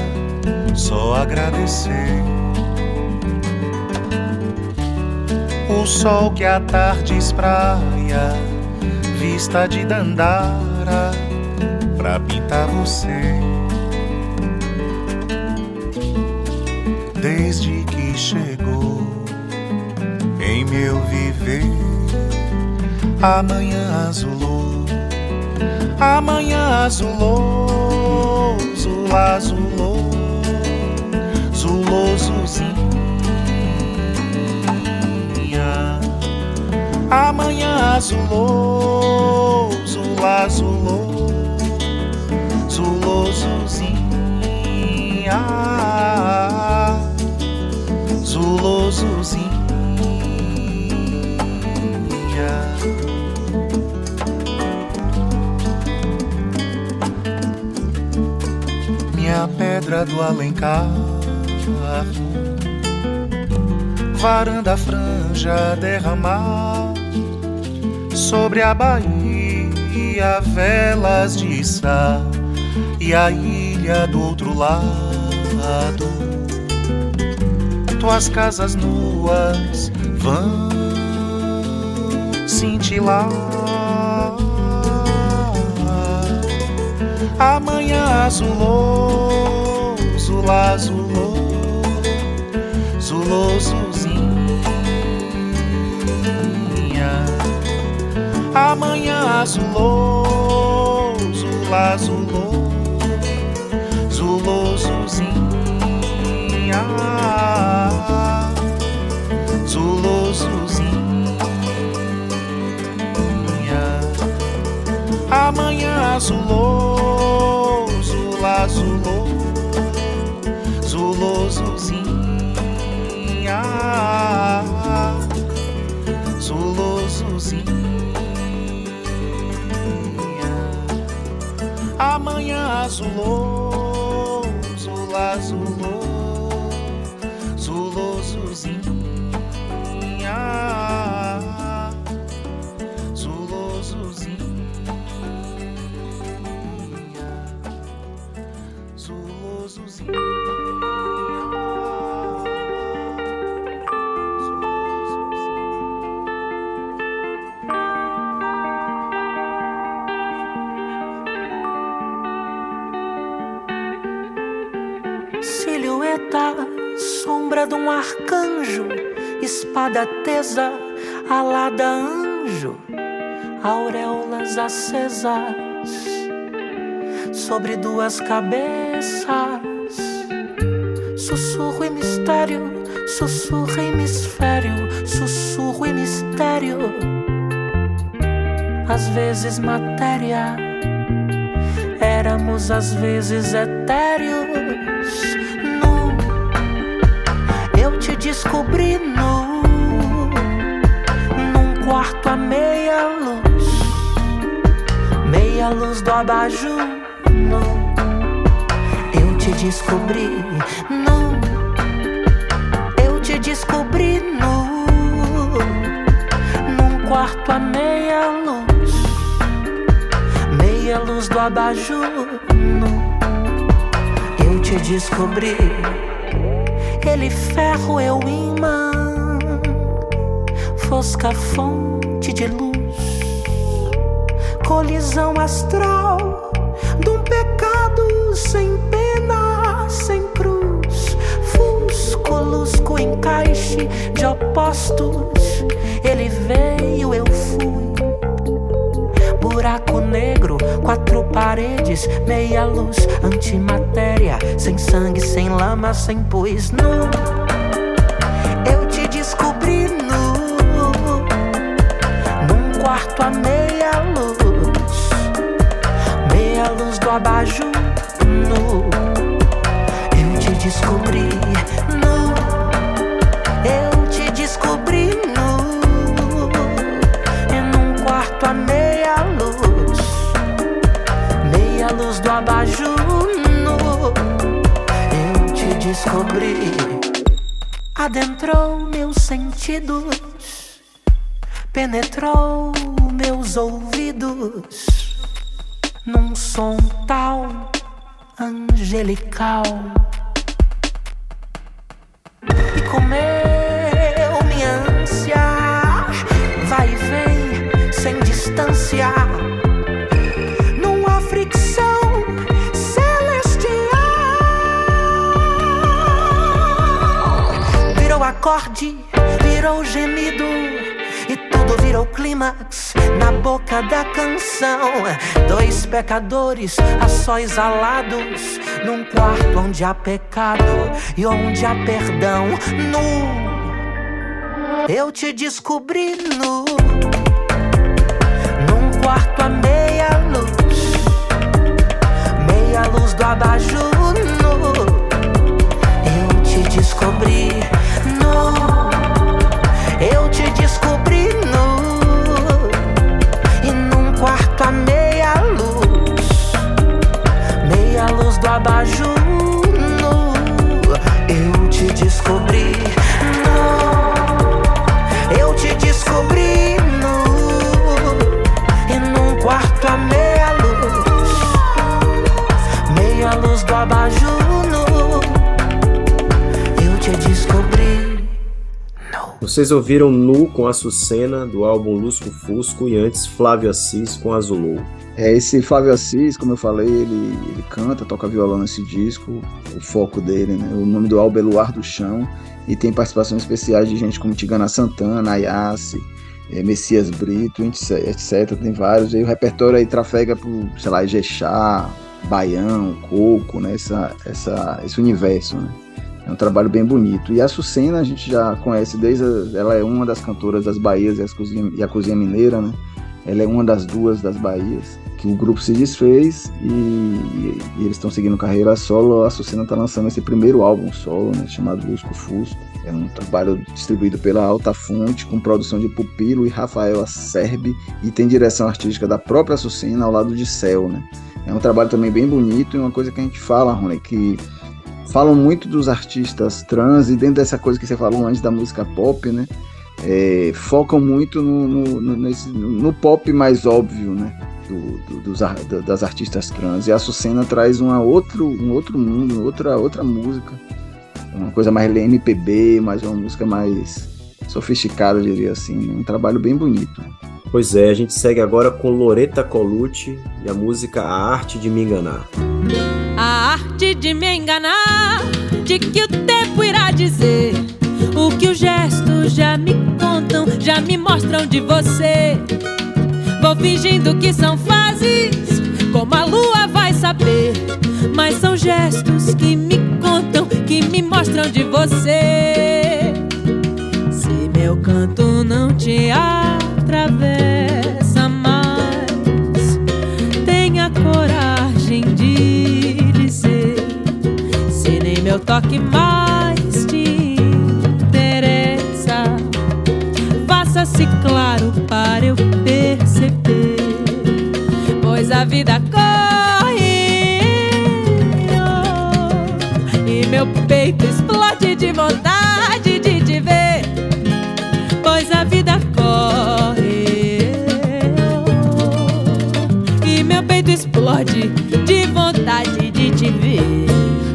só 0.74 1.18
agradecer. 1.18 2.24
O 5.70 5.86
sol 5.86 6.32
que 6.32 6.44
à 6.44 6.60
tarde 6.60 7.16
espraia, 7.16 8.34
vista 9.20 9.68
de 9.68 9.86
Dandara 9.86 11.12
pra 12.08 12.20
pintar 12.22 12.68
você. 12.68 13.36
Desde 17.22 17.84
que 17.84 18.18
chegou 18.18 19.06
em 20.40 20.64
meu 20.64 21.02
viver, 21.08 21.66
amanhã 23.22 24.08
azulou, 24.08 24.86
amanhã 26.00 26.86
azulou, 26.86 28.56
azulou 28.56 28.78
zulá, 28.78 29.38
zulô, 29.42 29.98
zulô, 31.54 32.18
zuzinha. 32.18 32.78
Amanhã 37.12 37.96
azulou, 37.98 39.72
zulá, 39.86 40.48
zulô, 40.48 41.07
Zulô, 48.38 48.92
zuzinha. 48.92 49.50
Minha 59.16 59.50
pedra 59.58 60.06
do 60.06 60.22
Alencar 60.22 60.86
varanda 64.14 64.78
franja 64.78 65.76
derramar 65.82 66.94
sobre 68.14 68.62
a 68.62 68.76
Bahia 68.76 70.40
velas 70.42 71.38
de 71.38 71.64
sal 71.64 72.22
e 73.00 73.16
a 73.16 73.32
ilha 73.32 74.06
do 74.06 74.22
outro 74.22 74.54
lado. 74.56 76.47
Tuas 78.00 78.30
casas 78.30 78.76
nuas 78.76 79.92
vão 80.18 80.70
cintilar. 82.48 83.28
Amanhã 87.40 88.04
azulou, 88.26 89.96
zulá, 90.18 90.78
zulou, 90.78 91.84
Amanhã 98.54 99.42
azulou, 99.42 101.16
zulá, 101.34 101.98
zulou. 101.98 102.38
Amanhã 115.30 116.16
azulou, 116.16 117.88
zulá, 118.02 118.68
zulou, 118.68 119.28
zulou, 120.82 121.50
zuzinha. 121.50 122.14
Zulou, 126.40 127.10
zuzinha. 127.10 127.66
Amanhã 132.00 132.84
azulou, 132.86 133.67
espada 169.88 170.06
tesa, 170.26 170.72
alada 171.30 171.86
anjo, 171.86 172.78
auréolas 173.64 174.58
acesas 174.58 175.56
sobre 177.32 177.78
duas 177.78 178.20
cabeças. 178.20 179.28
Sussurro 181.18 181.86
e 181.86 181.90
mistério, 181.90 182.70
sussurro 183.08 183.80
e 183.80 183.88
hemisfério, 183.88 185.08
sussurro 185.08 185.86
e 185.86 185.94
mistério. 185.94 186.78
Às 188.90 189.08
vezes 189.10 189.58
matéria, 189.60 190.56
éramos 192.02 192.72
às 192.72 192.94
vezes 192.94 193.54
etéreos. 193.54 194.48
Nu, 195.82 196.12
eu 197.82 197.98
te 198.00 198.16
descobri 198.18 198.98
nu, 198.98 199.37
quarto 201.88 202.28
a 202.28 202.36
meia 202.36 203.08
luz, 203.08 203.66
meia 205.26 205.70
luz 205.70 206.02
do 206.02 206.12
abajur. 206.12 206.84
Nu, 207.32 207.62
eu 209.18 209.38
te 209.38 209.52
descobri 209.54 210.28
nu, 210.90 211.40
eu 213.02 213.22
te 213.22 213.40
descobri 213.40 214.20
nu, 214.20 214.86
num 216.76 217.08
quarto 217.08 217.54
a 217.54 217.58
meia 217.58 218.32
luz, 218.46 218.92
meia 220.62 221.00
luz 221.00 221.30
do 221.30 221.40
abajur. 221.40 222.42
Nu, 222.54 222.92
eu 224.46 224.60
te 224.60 224.76
descobri. 224.80 225.56
Ele 227.10 227.30
ferro, 227.30 228.02
eu 228.02 228.20
imã, 228.28 228.87
fosca 230.88 231.34
fonte 231.34 232.32
de 232.32 232.48
luz, 232.48 232.96
colisão 234.66 235.34
astral 235.38 236.52
de 237.04 237.10
um 237.10 237.22
pecado 237.24 238.34
sem 238.34 238.78
pena, 238.90 239.90
sem 239.90 240.26
cruz, 240.30 241.18
fusco, 241.44 242.98
encaixe 242.98 243.88
de 244.14 244.26
opostos. 244.26 245.66
Ele 246.04 246.30
veio, 246.30 247.14
eu 247.14 247.26
fui. 247.26 247.68
Buraco 249.42 250.00
negro, 250.00 250.58
quatro 250.84 251.24
paredes, 251.26 252.08
meia 252.26 252.66
luz, 252.66 252.98
antimatéria, 253.24 254.40
sem 254.58 254.78
sangue, 254.78 255.20
sem 255.20 255.50
lama, 255.50 255.94
sem 255.94 256.24
pus. 256.24 256.72
Nu, 256.72 257.37
num 263.18 263.24
quarto 263.24 263.24
a 263.24 263.30
meia 263.32 263.92
luz, 264.16 265.10
meia 266.32 266.70
luz 266.72 267.00
do 267.00 267.10
abajur. 267.10 267.72
Nu, 268.26 268.90
eu 270.16 270.40
te 270.40 270.52
descobri 270.64 271.30
nu, 272.02 272.34
eu 273.66 274.08
te 274.10 274.32
descobri 274.32 275.10
nu, 275.26 275.50
e 277.56 277.62
num 277.62 278.04
quarto 278.04 278.46
a 278.46 278.54
meia 278.54 279.16
luz, 279.38 280.00
meia 281.52 281.92
luz 281.92 282.20
do 282.20 282.30
abajur. 282.30 282.98
Nu, 283.64 284.14
eu 285.12 285.54
te 285.54 285.74
descobri. 285.76 286.56
Adentrou 287.96 288.80
meus 288.80 289.18
sentidos, 289.18 290.22
penetrou 291.74 292.72
meus 293.18 293.58
ouvidos 293.58 295.18
num 296.06 296.36
som 296.36 296.78
tal 297.08 297.72
angelical 298.40 299.64
e 302.76 302.82
comeu 302.90 304.44
minha 304.46 305.02
ânsia, 305.02 305.36
vai 306.68 306.90
e 306.90 306.96
vem 306.96 307.92
sem 307.92 308.20
distância, 308.20 309.10
numa 310.80 311.20
fricção 311.22 312.00
celestial. 312.74 313.78
Virou 317.96 318.24
acorde, 318.24 318.96
virou 319.42 319.84
gemido, 319.84 320.57
virou 321.82 322.06
clímax 322.06 322.94
na 323.20 323.32
boca 323.32 323.82
da 323.84 324.04
canção. 324.06 324.92
Dois 325.48 325.86
pecadores 325.86 326.76
a 327.02 327.08
sós 327.08 327.58
alados 327.58 328.60
num 328.86 329.04
quarto 329.06 329.60
onde 329.60 329.84
há 329.84 329.94
pecado 329.94 330.64
e 331.16 331.26
onde 331.26 331.66
há 331.66 331.76
perdão. 331.86 332.48
Nu, 332.92 333.28
eu 334.90 335.12
te 335.12 335.34
descobri 335.34 336.16
nu, 336.38 336.66
num 338.68 339.02
quarto 339.02 339.42
a 339.42 339.50
meia 339.50 340.10
luz, 340.30 340.94
meia 342.46 342.88
luz 342.88 343.14
do 343.14 343.24
abajur. 343.24 343.88
Nu, 344.42 344.74
eu 346.06 346.42
te 346.44 346.60
descobri 346.76 347.50
abajur 358.58 359.17
Vocês 379.40 379.72
ouviram 379.72 380.12
Nu 380.12 380.48
com 380.48 380.68
Açucena, 380.68 381.46
do 381.46 381.64
álbum 381.64 381.94
Lusco 381.94 382.32
Fusco, 382.32 382.90
e 382.90 382.98
antes 382.98 383.28
Flávio 383.28 383.70
Assis 383.70 384.18
com 384.18 384.34
Azulou. 384.34 384.78
É, 385.16 385.32
esse 385.32 385.62
Flávio 385.62 385.94
Assis, 385.94 386.36
como 386.36 386.54
eu 386.54 386.58
falei, 386.58 386.88
ele, 386.88 387.38
ele 387.52 387.64
canta, 387.70 388.04
toca 388.04 388.28
violão 388.28 388.58
nesse 388.58 388.84
disco, 388.84 389.40
o 389.76 389.80
foco 389.80 390.20
dele, 390.20 390.54
né? 390.54 390.74
O 390.74 390.86
nome 390.86 391.08
do 391.08 391.20
álbum 391.20 391.38
é 391.38 391.42
Luar 391.44 391.72
do 391.72 391.84
Chão, 391.84 392.28
e 392.68 392.76
tem 392.76 392.92
participações 392.92 393.44
especiais 393.44 393.88
de 393.88 393.96
gente 393.96 394.20
como 394.20 394.34
Tigana 394.34 394.68
Santana, 394.68 395.32
Ayase, 395.32 396.04
é, 396.52 396.64
Messias 396.64 397.12
Brito, 397.12 397.64
etc. 397.64 398.58
Tem 398.60 398.72
vários, 398.72 399.14
e 399.14 399.22
o 399.22 399.26
repertório 399.26 399.78
aí 399.78 399.86
trafega 399.86 400.36
por, 400.36 400.68
sei 400.80 400.90
lá, 400.90 401.04
Ijexá, 401.04 401.90
Baião, 402.24 402.96
Coco, 403.08 403.60
né? 403.60 403.76
Essa, 403.76 404.16
essa, 404.26 404.82
esse 404.84 405.00
universo, 405.00 405.58
né? 405.58 405.72
É 406.28 406.32
um 406.32 406.36
trabalho 406.36 406.70
bem 406.70 406.84
bonito. 406.84 407.32
E 407.32 407.40
a 407.40 407.48
Sucena 407.48 408.00
a 408.00 408.04
gente 408.04 408.30
já 408.30 408.56
conhece 408.58 408.98
desde. 408.98 409.24
A, 409.24 409.60
ela 409.60 409.76
é 409.76 409.84
uma 409.84 410.06
das 410.06 410.20
cantoras 410.20 410.66
das 410.66 410.78
Bahias 410.78 411.20
e, 411.20 411.36
cozinha, 411.36 411.72
e 411.74 411.82
a 411.82 411.88
Cozinha 411.88 412.16
Mineira, 412.16 412.62
né? 412.62 412.74
Ela 413.26 413.44
é 413.44 413.48
uma 413.48 413.64
das 413.64 413.86
duas 413.86 414.22
das 414.22 414.36
Bahias. 414.36 415.00
Que 415.18 415.28
o 415.28 415.36
grupo 415.36 415.60
se 415.60 415.74
desfez 415.74 416.52
e, 416.62 416.68
e, 416.68 417.62
e 417.80 417.84
eles 417.84 417.96
estão 417.96 418.12
seguindo 418.12 418.38
carreira 418.38 418.76
solo. 418.76 419.24
A 419.24 419.30
Sucena 419.30 419.64
está 419.64 419.76
lançando 419.76 420.10
esse 420.10 420.20
primeiro 420.20 420.64
álbum 420.64 420.92
solo, 420.92 421.32
né? 421.34 421.48
Chamado 421.48 421.90
Lusco 421.90 422.14
Fusco. 422.14 422.60
É 422.86 422.92
um 422.92 423.08
trabalho 423.08 423.58
distribuído 423.74 424.18
pela 424.18 424.44
Alta 424.44 424.74
Fonte, 424.74 425.26
com 425.26 425.40
produção 425.40 425.80
de 425.80 425.88
Pupilo 425.88 426.46
e 426.46 426.50
Rafael 426.50 427.02
Acerbe. 427.02 427.74
E 428.04 428.12
tem 428.12 428.28
direção 428.28 428.68
artística 428.68 429.08
da 429.08 429.18
própria 429.18 429.56
Sucena 429.56 430.04
ao 430.04 430.12
lado 430.12 430.36
de 430.36 430.46
Céu, 430.46 430.90
né? 430.90 431.02
É 431.46 431.54
um 431.54 431.60
trabalho 431.60 431.90
também 431.90 432.12
bem 432.12 432.28
bonito 432.28 432.76
e 432.76 432.80
uma 432.80 432.92
coisa 432.92 433.10
que 433.10 433.22
a 433.22 433.24
gente 433.24 433.40
fala, 433.40 433.72
Rony, 433.72 434.02
que 434.02 434.38
falam 435.10 435.36
muito 435.36 435.68
dos 435.68 435.88
artistas 435.88 436.64
trans 436.64 437.10
e 437.10 437.16
dentro 437.16 437.36
dessa 437.36 437.58
coisa 437.58 437.80
que 437.80 437.88
você 437.88 437.96
falou 437.96 438.26
antes 438.26 438.42
da 438.42 438.52
música 438.52 438.86
pop, 438.86 439.30
né? 439.32 439.48
É, 440.04 440.52
focam 440.54 441.00
muito 441.00 441.42
no, 441.42 441.68
no, 441.68 442.16
nesse, 442.16 442.50
no, 442.50 442.94
pop 442.94 443.32
mais 443.34 443.66
óbvio, 443.66 444.12
né? 444.12 444.38
Do, 444.68 444.98
do, 445.08 445.22
dos, 445.22 445.40
das 445.86 446.04
artistas 446.04 446.50
trans. 446.50 446.88
E 446.88 446.92
a 446.92 447.00
Sucena 447.00 447.46
traz 447.46 447.80
uma 447.80 448.02
outro, 448.02 448.48
um 448.48 448.72
outro 448.72 448.98
mundo, 448.98 449.44
outra, 449.44 449.78
outra 449.78 450.04
música. 450.04 450.54
Uma 451.34 451.52
coisa 451.52 451.72
mais 451.72 451.96
MPB, 451.96 452.82
mais 452.82 453.02
uma 453.02 453.14
música 453.14 453.46
mais 453.46 454.17
sofisticada, 454.48 455.22
diria 455.22 455.52
assim. 455.52 455.92
Um 455.92 456.04
trabalho 456.04 456.40
bem 456.40 456.56
bonito. 456.56 457.04
Pois 457.52 457.76
é, 457.76 457.90
a 457.90 457.94
gente 457.94 458.14
segue 458.14 458.42
agora 458.42 458.70
com 458.70 458.90
Loreta 458.90 459.44
Colucci 459.44 460.20
e 460.44 460.50
a 460.50 460.54
música 460.54 461.02
A 461.02 461.34
Arte 461.34 461.58
de 461.58 461.70
Me 461.70 461.84
Enganar. 461.84 462.28
A 463.20 463.54
arte 463.54 463.96
de 463.96 464.14
me 464.14 464.32
enganar, 464.36 465.24
de 465.66 465.80
que 465.80 466.04
o 466.04 466.08
tempo 466.08 466.64
irá 466.64 466.92
dizer 466.92 467.54
o 468.16 468.30
que 468.38 468.50
os 468.50 468.60
gestos 468.60 469.34
já 469.34 469.58
me 469.58 469.74
contam, 470.00 470.46
já 470.60 470.80
me 470.82 470.98
mostram 470.98 471.48
de 471.48 471.60
você. 471.60 472.38
Vou 473.42 473.56
fingindo 473.56 474.16
que 474.18 474.32
são 474.32 474.56
fases, 474.56 475.32
como 475.92 476.14
a 476.14 476.26
lua 476.26 476.68
vai 476.68 476.94
saber. 476.94 477.54
Mas 478.16 478.36
são 478.36 478.56
gestos 478.56 479.34
que 479.34 479.56
me 479.56 479.80
contam, 480.00 480.46
que 480.68 480.86
me 480.86 481.02
mostram 481.02 481.50
de 481.50 481.64
você. 481.64 482.77
Meu 484.78 484.84
canto 484.84 485.44
não 485.44 485.74
te 485.74 486.12
atravessa 486.12 486.70
mais, 488.30 489.80
tenha 490.46 490.92
coragem 490.92 492.02
de 492.14 493.12
dizer. 493.12 493.76
Se 494.70 495.00
nem 495.00 495.20
meu 495.24 495.40
toque 495.40 495.80
mais 495.80 496.86
te 496.86 497.38
interessa, 498.04 499.24
faça-se 500.48 501.08
claro 501.24 501.74
para 501.88 502.24
eu 502.24 502.36
perceber. 502.36 503.78
Pois 505.02 505.32
a 505.32 505.44
vida 505.44 505.77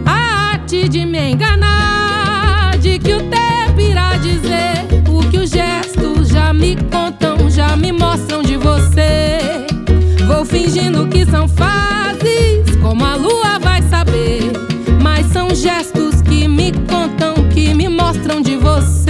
A 0.04 0.50
arte 0.52 0.86
de 0.86 1.06
me 1.06 1.30
enganar, 1.30 2.76
de 2.78 2.98
que 2.98 3.14
o 3.14 3.20
tempo 3.20 3.80
irá 3.80 4.18
dizer 4.18 4.84
o 5.08 5.26
que 5.30 5.38
os 5.38 5.50
gestos 5.50 6.28
já 6.28 6.52
me 6.52 6.76
contam, 6.90 7.48
já 7.48 7.74
me 7.74 7.90
mostram 7.90 8.42
de 8.42 8.56
você. 8.56 9.66
Vou 10.26 10.44
fingindo 10.44 11.06
que 11.08 11.24
são 11.24 11.48
fases, 11.48 12.76
como 12.82 13.04
a 13.04 13.14
lua 13.14 13.58
vai 13.58 13.80
saber. 13.82 14.52
Mas 15.02 15.24
são 15.26 15.54
gestos 15.54 16.20
que 16.20 16.46
me 16.46 16.72
contam, 16.72 17.34
que 17.48 17.72
me 17.72 17.88
mostram 17.88 18.42
de 18.42 18.56
você. 18.56 19.01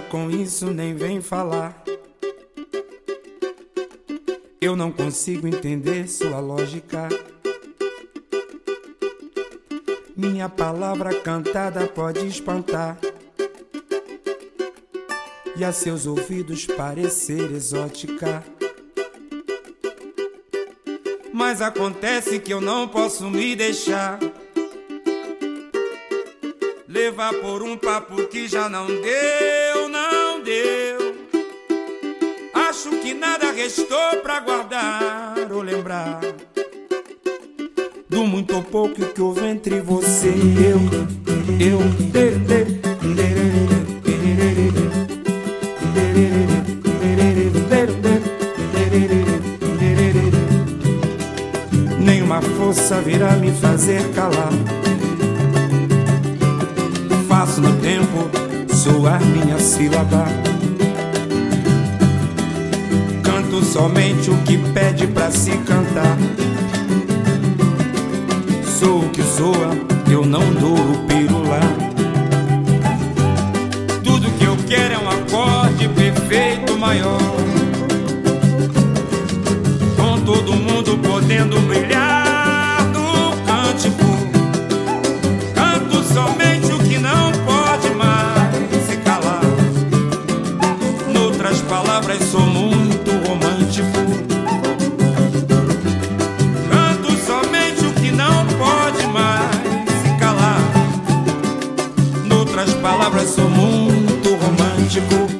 Com 0.00 0.30
isso, 0.30 0.66
nem 0.66 0.94
vem 0.94 1.20
falar. 1.20 1.82
Eu 4.60 4.76
não 4.76 4.92
consigo 4.92 5.46
entender 5.46 6.08
sua 6.08 6.38
lógica. 6.38 7.08
Minha 10.16 10.48
palavra 10.48 11.14
cantada 11.20 11.86
pode 11.86 12.26
espantar 12.26 12.98
e 15.56 15.64
a 15.64 15.72
seus 15.72 16.06
ouvidos 16.06 16.66
parecer 16.66 17.52
exótica. 17.52 18.44
Mas 21.32 21.60
acontece 21.62 22.38
que 22.38 22.52
eu 22.52 22.60
não 22.60 22.86
posso 22.86 23.28
me 23.30 23.56
deixar 23.56 24.18
levar 26.90 27.32
por 27.34 27.62
um 27.62 27.76
papo 27.76 28.26
que 28.26 28.48
já 28.48 28.68
não 28.68 28.86
deu, 28.86 29.69
não 30.50 30.56
deu. 30.56 31.14
Acho 32.52 32.90
que 32.98 33.14
nada 33.14 33.52
restou 33.52 34.16
pra 34.22 34.40
guardar 34.40 35.34
ou 35.52 35.62
lembrar 35.62 36.20
do 38.08 38.24
muito 38.24 38.56
ou 38.56 38.62
pouco 38.62 39.06
que 39.06 39.22
houve 39.22 39.46
entre 39.46 39.80
você 39.80 40.28
e 40.28 40.64
eu, 40.64 40.80
eu. 41.70 42.00
Nenhuma 51.98 52.42
força 52.42 53.00
virá 53.00 53.36
me 53.36 53.52
fazer 53.52 54.02
calar 54.12 54.50
faço 57.28 57.60
no 57.60 57.76
tempo 57.80 58.49
soar 58.80 59.20
minha 59.22 59.58
sílaba. 59.58 60.24
Canto 63.22 63.62
somente 63.62 64.30
o 64.30 64.36
que 64.38 64.56
pede 64.72 65.06
pra 65.06 65.30
se 65.30 65.50
cantar. 65.58 66.16
Sou 68.78 69.00
o 69.00 69.10
que 69.10 69.22
soa, 69.22 69.76
eu 70.10 70.24
não 70.24 70.40
dou 70.54 70.78
o 70.78 70.98
pirular. 71.06 71.76
Tudo 74.02 74.30
que 74.38 74.44
eu 74.44 74.56
quero 74.66 74.94
é 74.94 74.98
um 74.98 75.10
acorde 75.10 75.86
perfeito 75.88 76.78
maior. 76.78 77.20
Com 79.94 80.20
todo 80.22 80.54
mundo 80.54 80.96
podendo 81.06 81.60
brilhar 81.68 82.82
no 82.94 83.36
cântico. 83.44 84.06
Canto 85.54 86.02
somente 86.02 86.59
palavras, 91.70 92.20
sou 92.24 92.40
muito 92.40 93.12
romântico. 93.28 93.86
Canto 96.68 97.12
somente 97.24 97.86
o 97.86 97.92
que 97.92 98.10
não 98.10 98.44
pode 98.58 99.06
mais 99.06 99.54
se 100.02 100.18
calar. 100.18 100.60
Noutras 102.26 102.74
palavras, 102.74 103.30
sou 103.30 103.48
muito 103.48 104.30
romântico. 104.34 105.30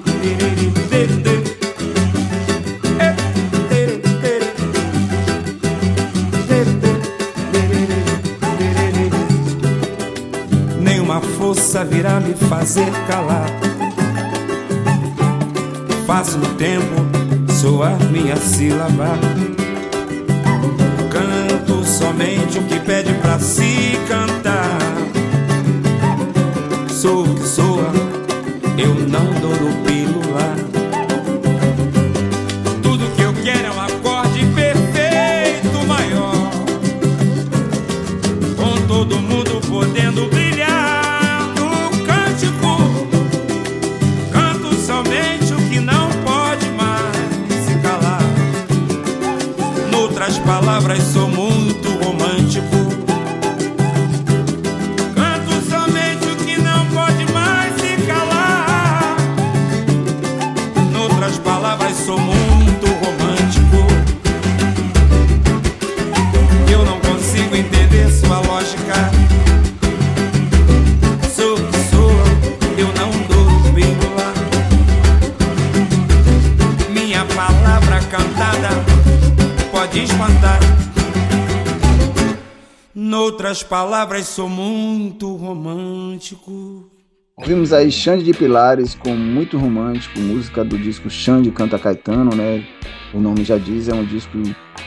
Nenhuma 10.81 11.21
força 11.21 11.85
virá 11.85 12.21
me 12.21 12.35
fazer 12.35 12.89
calar. 13.09 13.70
Faço 16.11 16.39
no 16.39 16.55
tempo 16.57 17.07
soar 17.49 17.97
minha 18.11 18.35
sílaba. 18.35 19.17
Canto 21.09 21.87
somente 21.87 22.59
o 22.59 22.65
que 22.65 22.81
pede 22.81 23.15
pra 23.15 23.39
se 23.39 23.97
cantar. 24.09 24.81
Sou 26.89 27.23
o 27.23 27.35
que 27.37 27.47
soa, 27.47 27.93
eu 28.77 28.93
não 29.07 29.25
dou 29.41 29.90
palavras, 50.51 51.05
sou 51.05 51.29
Noutras 83.51 83.65
palavras, 83.65 84.29
sou 84.29 84.49
muito 84.49 85.35
romântico. 85.35 86.89
Ouvimos 87.37 87.73
aí 87.73 87.91
Xande 87.91 88.23
de 88.23 88.33
Pilares 88.33 88.95
com 88.95 89.11
Muito 89.11 89.59
Romântico, 89.59 90.21
música 90.21 90.65
do 90.65 90.79
disco 90.79 91.11
Xande 91.11 91.51
Canta 91.51 91.77
Caetano, 91.77 92.31
né? 92.33 92.65
O 93.13 93.19
nome 93.19 93.43
já 93.43 93.59
diz, 93.59 93.89
é 93.89 93.93
um 93.93 94.05
disco 94.05 94.39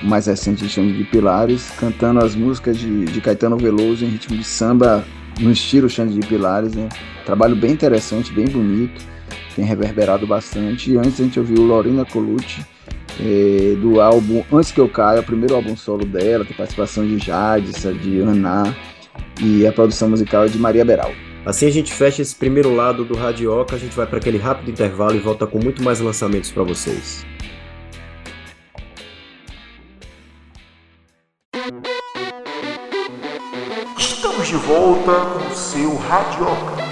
mais 0.02 0.28
recente 0.28 0.63
de 0.63 0.69
Xande 0.69 0.97
de 0.97 1.04
Pilares, 1.04 1.71
cantando 1.71 2.23
as 2.23 2.36
músicas 2.36 2.78
de, 2.78 3.04
de 3.04 3.19
Caetano 3.19 3.58
Veloso 3.58 4.06
em 4.06 4.10
ritmo 4.10 4.38
de 4.38 4.45
samba, 4.45 5.04
no 5.41 5.52
estilo 5.52 5.89
Xande 5.89 6.17
de 6.17 6.26
Pilares, 6.26 6.73
né? 6.73 6.88
Trabalho 7.26 7.58
bem 7.58 7.71
interessante, 7.71 8.32
bem 8.32 8.45
bonito, 8.45 9.04
tem 9.58 9.65
reverberado 9.65 10.26
bastante. 10.26 10.89
E 10.89 10.97
antes 10.97 11.19
a 11.19 11.23
gente 11.26 11.38
ouviu 11.38 11.63
Lorena 11.63 12.06
Colucci, 12.06 12.65
eh, 13.19 13.76
do 13.80 14.02
álbum 14.02 14.43
Antes 14.52 14.71
Que 14.71 14.80
Eu 14.80 14.89
Caia, 14.89 15.21
o 15.21 15.23
primeiro 15.23 15.56
álbum 15.56 15.76
solo 15.76 16.06
dela, 16.06 16.45
tem 16.45 16.56
participação 16.56 17.06
de 17.06 17.17
Jadissa, 17.17 17.93
de 17.93 18.19
Ana, 18.19 18.76
e 19.41 19.65
a 19.67 19.71
produção 19.71 20.10
musical 20.10 20.45
é 20.45 20.47
de 20.47 20.58
Maria 20.58 20.86
Beral. 20.86 21.12
Assim 21.45 21.67
a 21.67 21.69
gente 21.69 21.91
fecha 21.91 22.21
esse 22.21 22.36
primeiro 22.36 22.73
lado 22.73 23.04
do 23.04 23.15
Radioca, 23.15 23.76
a 23.76 23.80
gente 23.80 23.95
vai 23.95 24.08
para 24.08 24.17
aquele 24.17 24.38
rápido 24.38 24.71
intervalo 24.71 25.15
e 25.15 25.19
volta 25.19 25.45
com 25.45 25.60
muito 25.60 25.84
mais 25.84 25.99
lançamentos 25.99 26.52
para 26.52 26.63
vocês. 26.63 27.26
Estamos 33.97 34.47
de 34.47 34.56
volta 34.56 35.12
com 35.13 35.47
o 35.47 35.56
seu 35.56 35.95
Radioca. 35.97 36.84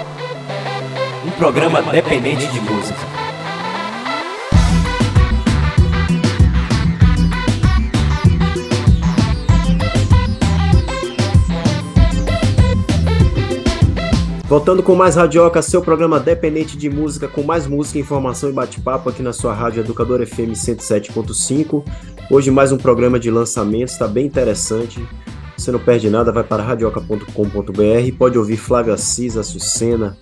Um 1.26 1.30
programa 1.30 1.82
dependente 1.82 2.46
de 2.48 2.60
música. 2.60 3.21
Voltando 14.52 14.82
com 14.82 14.94
mais 14.94 15.16
Radioca, 15.16 15.62
seu 15.62 15.80
programa 15.80 16.20
dependente 16.20 16.76
de 16.76 16.90
música, 16.90 17.26
com 17.26 17.42
mais 17.42 17.66
música, 17.66 17.98
informação 17.98 18.50
e 18.50 18.52
bate-papo 18.52 19.08
aqui 19.08 19.22
na 19.22 19.32
sua 19.32 19.54
rádio 19.54 19.80
Educador 19.80 20.22
FM 20.26 20.52
107.5. 20.52 21.82
Hoje 22.30 22.50
mais 22.50 22.70
um 22.70 22.76
programa 22.76 23.18
de 23.18 23.30
lançamentos, 23.30 23.94
está 23.94 24.06
bem 24.06 24.26
interessante. 24.26 25.02
Você 25.56 25.72
não 25.72 25.78
perde 25.78 26.10
nada, 26.10 26.30
vai 26.30 26.44
para 26.44 26.62
radioca.com.br, 26.62 28.16
pode 28.18 28.36
ouvir 28.36 28.58
Flávia 28.58 28.92
Assis, 28.92 29.38
Açucena, 29.38 30.18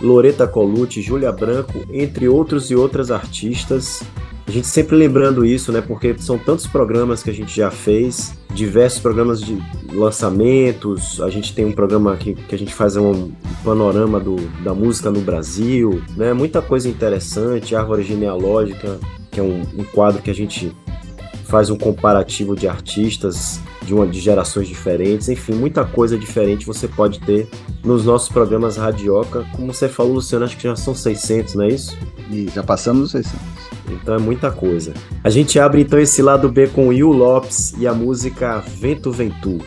Loreta 0.00 0.46
Colucci, 0.46 1.02
Júlia 1.02 1.32
Branco, 1.32 1.84
entre 1.90 2.28
outros 2.28 2.70
e 2.70 2.76
outras 2.76 3.10
artistas. 3.10 4.00
A 4.46 4.50
gente 4.50 4.66
sempre 4.66 4.96
lembrando 4.96 5.44
isso, 5.44 5.70
né? 5.72 5.80
Porque 5.80 6.14
são 6.18 6.36
tantos 6.36 6.66
programas 6.66 7.22
que 7.22 7.30
a 7.30 7.32
gente 7.32 7.54
já 7.54 7.70
fez, 7.70 8.36
diversos 8.52 9.00
programas 9.00 9.40
de 9.40 9.58
lançamentos. 9.92 11.20
A 11.20 11.30
gente 11.30 11.54
tem 11.54 11.64
um 11.64 11.72
programa 11.72 12.16
que, 12.16 12.34
que 12.34 12.54
a 12.54 12.58
gente 12.58 12.74
faz 12.74 12.96
um 12.96 13.32
panorama 13.64 14.18
do, 14.18 14.36
da 14.62 14.74
música 14.74 15.10
no 15.10 15.20
Brasil, 15.20 16.02
né? 16.16 16.32
Muita 16.32 16.60
coisa 16.60 16.88
interessante, 16.88 17.76
Árvore 17.76 18.02
Genealógica, 18.02 18.98
que 19.30 19.38
é 19.38 19.42
um, 19.42 19.62
um 19.78 19.84
quadro 19.84 20.20
que 20.20 20.30
a 20.30 20.34
gente 20.34 20.72
faz 21.44 21.70
um 21.70 21.76
comparativo 21.76 22.56
de 22.56 22.66
artistas 22.66 23.60
de, 23.84 23.92
uma, 23.92 24.06
de 24.06 24.20
gerações 24.20 24.68
diferentes, 24.68 25.28
enfim, 25.28 25.52
muita 25.52 25.84
coisa 25.84 26.16
diferente 26.16 26.64
você 26.64 26.88
pode 26.88 27.20
ter 27.20 27.48
nos 27.84 28.04
nossos 28.04 28.28
programas 28.28 28.76
Radioca. 28.76 29.46
Como 29.54 29.72
você 29.72 29.88
falou, 29.88 30.14
Luciano, 30.14 30.44
acho 30.44 30.56
que 30.56 30.62
já 30.62 30.76
são 30.76 30.94
600, 30.94 31.54
não 31.54 31.64
é 31.64 31.68
isso? 31.68 31.96
E 32.30 32.48
já 32.48 32.62
passamos 32.62 33.04
os 33.04 33.10
600. 33.12 33.71
Então 33.88 34.14
é 34.14 34.18
muita 34.18 34.50
coisa. 34.50 34.94
A 35.22 35.30
gente 35.30 35.58
abre 35.58 35.82
então 35.82 35.98
esse 35.98 36.22
lado 36.22 36.48
B 36.48 36.68
com 36.68 36.88
Will 36.88 37.12
Lopes 37.12 37.74
e 37.78 37.86
a 37.86 37.94
música 37.94 38.58
Vento 38.58 39.10
Ventu. 39.10 39.58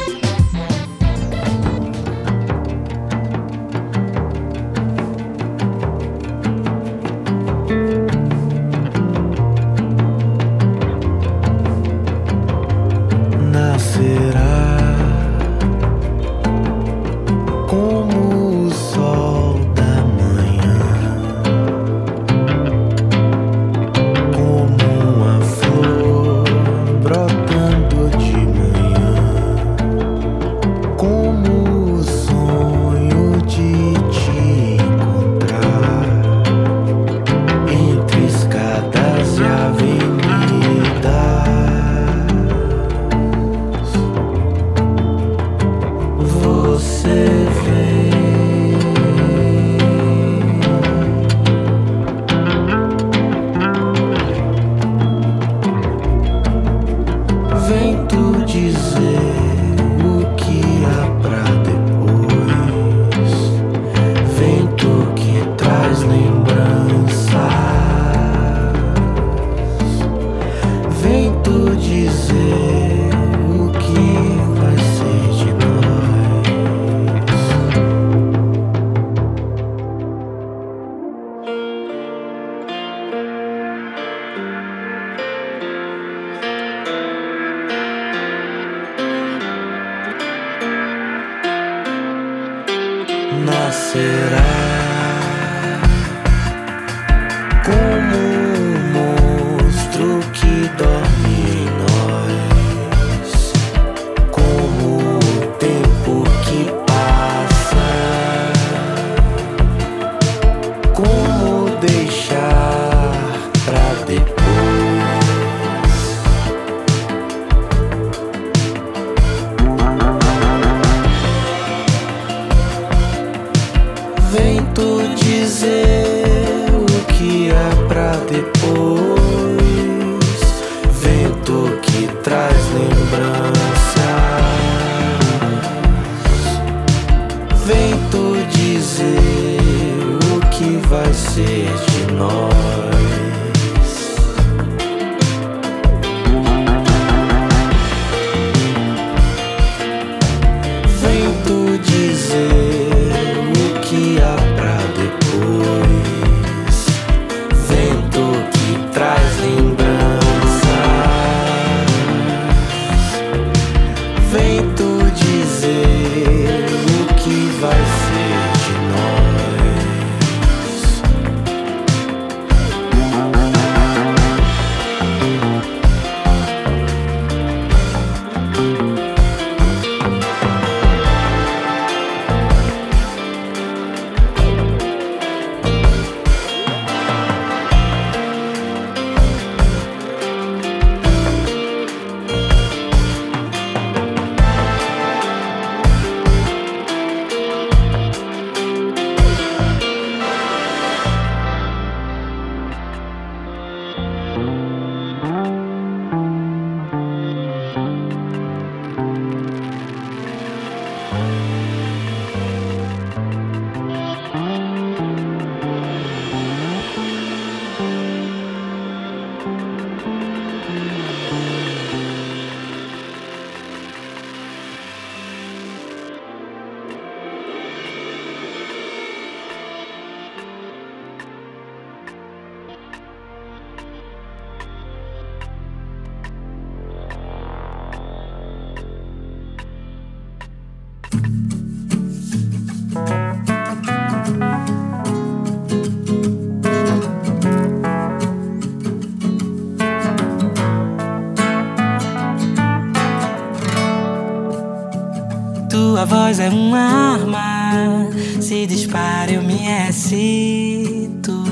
Voz 256.36 256.40
é 256.40 256.50
uma 256.50 257.14
arma. 257.14 258.10
Se 258.42 258.66
dispara, 258.66 259.32
eu 259.32 259.42
me 259.42 259.60
excito. 259.88 261.44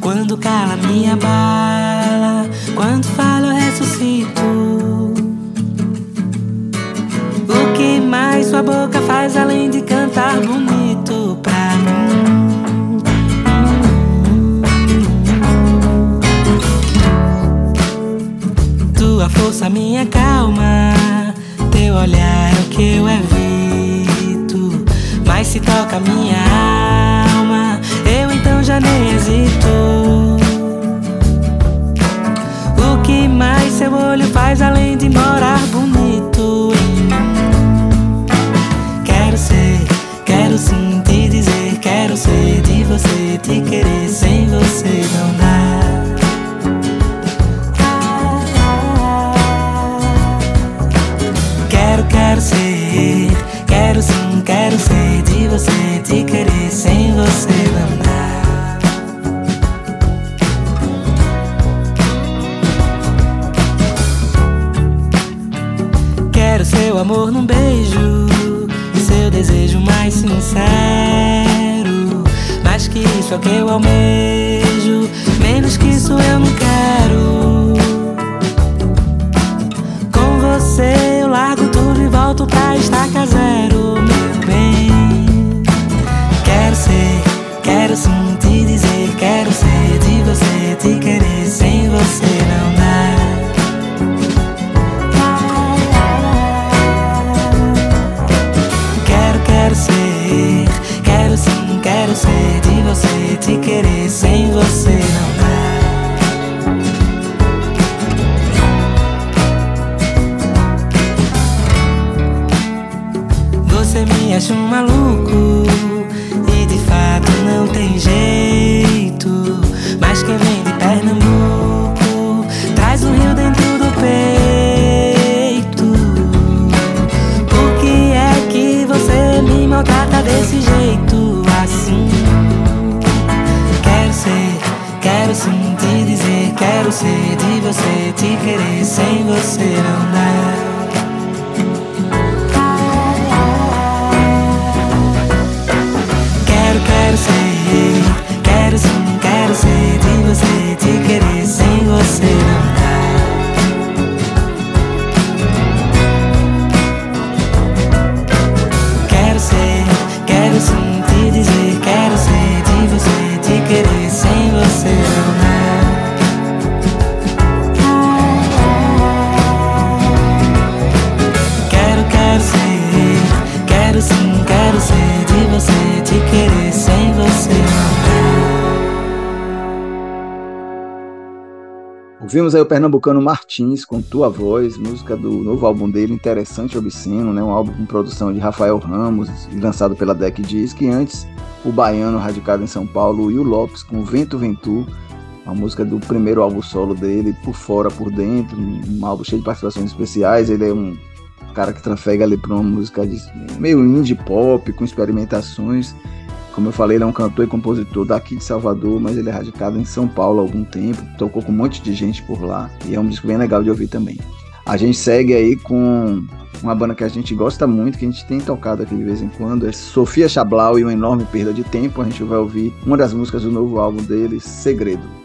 Quando 0.00 0.36
cala, 0.36 0.76
minha 0.76 1.16
bala. 1.16 2.48
Quando 2.74 3.06
falo, 3.06 3.46
eu 3.46 3.54
ressuscito. 3.54 4.42
O 7.48 7.72
que 7.76 8.00
mais 8.00 8.46
sua 8.46 8.62
boca 8.62 9.00
faz 9.02 9.36
além 9.36 9.70
de 9.70 9.82
cantar 9.82 10.40
bonito 10.40 11.38
pra 11.42 11.76
mim? 11.76 13.02
Tua 18.96 19.28
força, 19.28 19.70
minha 19.70 20.04
calma. 20.06 20.92
Teu 21.70 21.94
olhar 21.94 22.52
é 22.52 22.60
o 22.60 22.68
que 22.70 22.96
eu 22.96 23.08
evito 23.08 23.43
se 25.54 25.60
toca 25.60 26.00
minha 26.00 26.36
alma, 27.38 27.80
eu 28.04 28.28
então 28.32 28.60
já 28.60 28.80
nem 28.80 29.14
hesito. 29.14 30.36
O 32.76 33.02
que 33.04 33.28
mais 33.28 33.72
seu 33.74 33.92
olho 33.94 34.26
faz 34.32 34.60
além 34.60 34.96
de 34.96 35.08
morar 35.08 35.60
bonito? 35.68 36.72
Quero 39.04 39.38
ser, 39.38 39.78
quero 40.24 40.58
sim 40.58 41.00
te 41.04 41.28
dizer, 41.28 41.78
quero 41.80 42.16
ser 42.16 42.60
de 42.62 42.82
você, 42.82 43.38
te 43.40 43.60
querer. 43.60 44.03
Amor 67.04 67.30
num 67.30 67.44
beijo, 67.44 68.26
seu 68.96 69.30
desejo 69.30 69.78
mais 69.78 70.14
sincero. 70.14 70.64
Mais 72.64 72.88
que 72.88 73.00
isso 73.00 73.34
é 73.34 73.36
o 73.36 73.40
que 73.40 73.50
eu 73.50 73.68
almejo, 73.68 75.10
menos 75.38 75.76
que 75.76 75.88
isso 75.88 76.12
eu 76.12 76.40
não 76.40 76.50
quero. 76.54 77.74
Com 80.10 80.40
você 80.40 81.20
eu 81.20 81.28
largo 81.28 81.68
tudo 81.68 82.00
e 82.00 82.08
volto 82.08 82.46
pra 82.46 82.74
estaca 82.74 83.26
zero, 83.26 83.96
meu 84.00 84.46
bem. 84.46 85.62
Quero 86.42 86.74
ser, 86.74 87.22
quero 87.62 87.94
sim 87.94 88.36
te 88.40 88.64
dizer, 88.64 89.14
quero 89.18 89.52
ser 89.52 89.98
de 89.98 90.22
você, 90.22 90.74
te 90.80 90.98
querer 91.00 91.46
sem 91.46 91.90
você 91.90 92.24
não 92.48 92.73
Acha 114.44 114.52
um 114.52 114.68
maluco 114.68 115.64
e 116.52 116.66
de 116.66 116.78
fato 116.80 117.32
não 117.46 117.66
tem 117.66 117.98
jeito. 117.98 119.30
Mas 119.98 120.22
quem 120.22 120.36
vem 120.36 120.62
de 120.62 120.72
Pernambuco 120.74 122.46
traz 122.74 123.04
o 123.04 123.06
rio 123.06 123.34
dentro 123.34 123.64
do 123.78 123.90
peito. 124.02 125.84
Por 127.48 127.80
que 127.80 128.12
é 128.12 128.46
que 128.50 128.84
você 128.84 129.40
me 129.40 129.66
maltrata 129.66 130.22
desse 130.22 130.60
jeito 130.60 131.42
assim? 131.62 132.06
Quero 133.82 134.12
ser, 134.12 134.58
quero 135.00 135.34
sim 135.34 135.74
te 135.78 136.04
dizer, 136.04 136.52
quero 136.58 136.92
ser 136.92 137.36
de 137.38 137.60
você, 137.62 138.12
te 138.14 138.36
querer 138.44 138.84
sem 138.84 139.24
você 139.24 139.64
não 139.64 140.12
dá. 140.12 140.73
De 175.26 175.50
você, 175.52 175.72
te 176.04 176.14
querer 176.30 176.72
sem 176.72 177.12
você 177.12 177.94
Ouvimos 182.24 182.54
aí 182.54 182.62
o 182.62 182.66
pernambucano 182.66 183.20
Martins 183.20 183.84
com 183.84 184.00
Tua 184.00 184.30
Voz, 184.30 184.78
música 184.78 185.14
do 185.14 185.30
novo 185.30 185.66
álbum 185.66 185.90
dele, 185.90 186.14
Interessante 186.14 186.78
Obsceno, 186.78 187.34
né? 187.34 187.42
um 187.42 187.50
álbum 187.50 187.74
com 187.74 187.84
produção 187.84 188.32
de 188.32 188.38
Rafael 188.38 188.78
Ramos 188.78 189.28
lançado 189.52 189.94
pela 189.94 190.14
Deck 190.14 190.40
Disc. 190.40 190.80
E 190.80 190.88
antes, 190.88 191.26
o 191.62 191.70
baiano 191.70 192.16
radicado 192.16 192.64
em 192.64 192.66
São 192.66 192.86
Paulo, 192.86 193.26
Will 193.26 193.42
Lopes 193.42 193.82
com 193.82 194.02
Vento 194.02 194.38
Ventur, 194.38 194.86
uma 195.44 195.54
música 195.54 195.84
do 195.84 196.00
primeiro 196.00 196.42
álbum 196.42 196.62
solo 196.62 196.94
dele, 196.94 197.36
Por 197.44 197.54
Fora, 197.54 197.90
Por 197.90 198.10
Dentro, 198.10 198.56
um 198.58 199.04
álbum 199.04 199.22
cheio 199.22 199.40
de 199.40 199.44
participações 199.44 199.90
especiais. 199.90 200.48
Ele 200.48 200.66
é 200.66 200.72
um 200.72 200.96
cara 201.54 201.72
que 201.72 201.82
trafega 201.82 202.24
ali 202.24 202.36
para 202.36 202.52
uma 202.52 202.62
música 202.62 203.06
de, 203.06 203.22
meio 203.58 203.84
indie 203.84 204.14
pop, 204.14 204.72
com 204.72 204.84
experimentações. 204.84 205.94
Como 206.52 206.68
eu 206.68 206.72
falei, 206.72 206.96
ele 206.96 207.04
é 207.04 207.06
um 207.06 207.12
cantor 207.12 207.46
e 207.46 207.48
compositor 207.48 208.04
daqui 208.04 208.36
de 208.36 208.44
Salvador, 208.44 209.00
mas 209.00 209.16
ele 209.16 209.28
é 209.28 209.32
radicado 209.32 209.78
em 209.78 209.84
São 209.84 210.06
Paulo 210.06 210.38
há 210.38 210.42
algum 210.42 210.62
tempo, 210.62 211.02
tocou 211.18 211.42
com 211.42 211.50
um 211.50 211.56
monte 211.56 211.82
de 211.82 211.92
gente 211.94 212.22
por 212.22 212.42
lá 212.42 212.70
e 212.86 212.94
é 212.94 213.00
um 213.00 213.08
disco 213.08 213.26
bem 213.26 213.36
legal 213.36 213.62
de 213.62 213.70
ouvir 213.70 213.88
também. 213.88 214.18
A 214.66 214.76
gente 214.76 214.96
segue 214.96 215.34
aí 215.34 215.56
com 215.56 216.24
uma 216.62 216.74
banda 216.74 216.94
que 216.94 217.04
a 217.04 217.08
gente 217.08 217.34
gosta 217.34 217.66
muito, 217.66 217.98
que 217.98 218.06
a 218.06 218.10
gente 218.10 218.24
tem 218.26 218.40
tocado 218.40 218.82
aqui 218.82 218.94
de 218.94 219.02
vez 219.02 219.20
em 219.20 219.28
quando, 219.28 219.66
é 219.66 219.72
Sofia 219.72 220.28
Chablau 220.28 220.78
e 220.78 220.84
uma 220.84 220.92
enorme 220.92 221.24
perda 221.24 221.52
de 221.52 221.64
tempo. 221.64 222.00
A 222.00 222.04
gente 222.04 222.22
vai 222.22 222.38
ouvir 222.38 222.72
uma 222.86 222.96
das 222.96 223.12
músicas 223.12 223.42
do 223.42 223.50
novo 223.50 223.78
álbum 223.78 224.02
deles, 224.02 224.44
Segredo. 224.44 225.23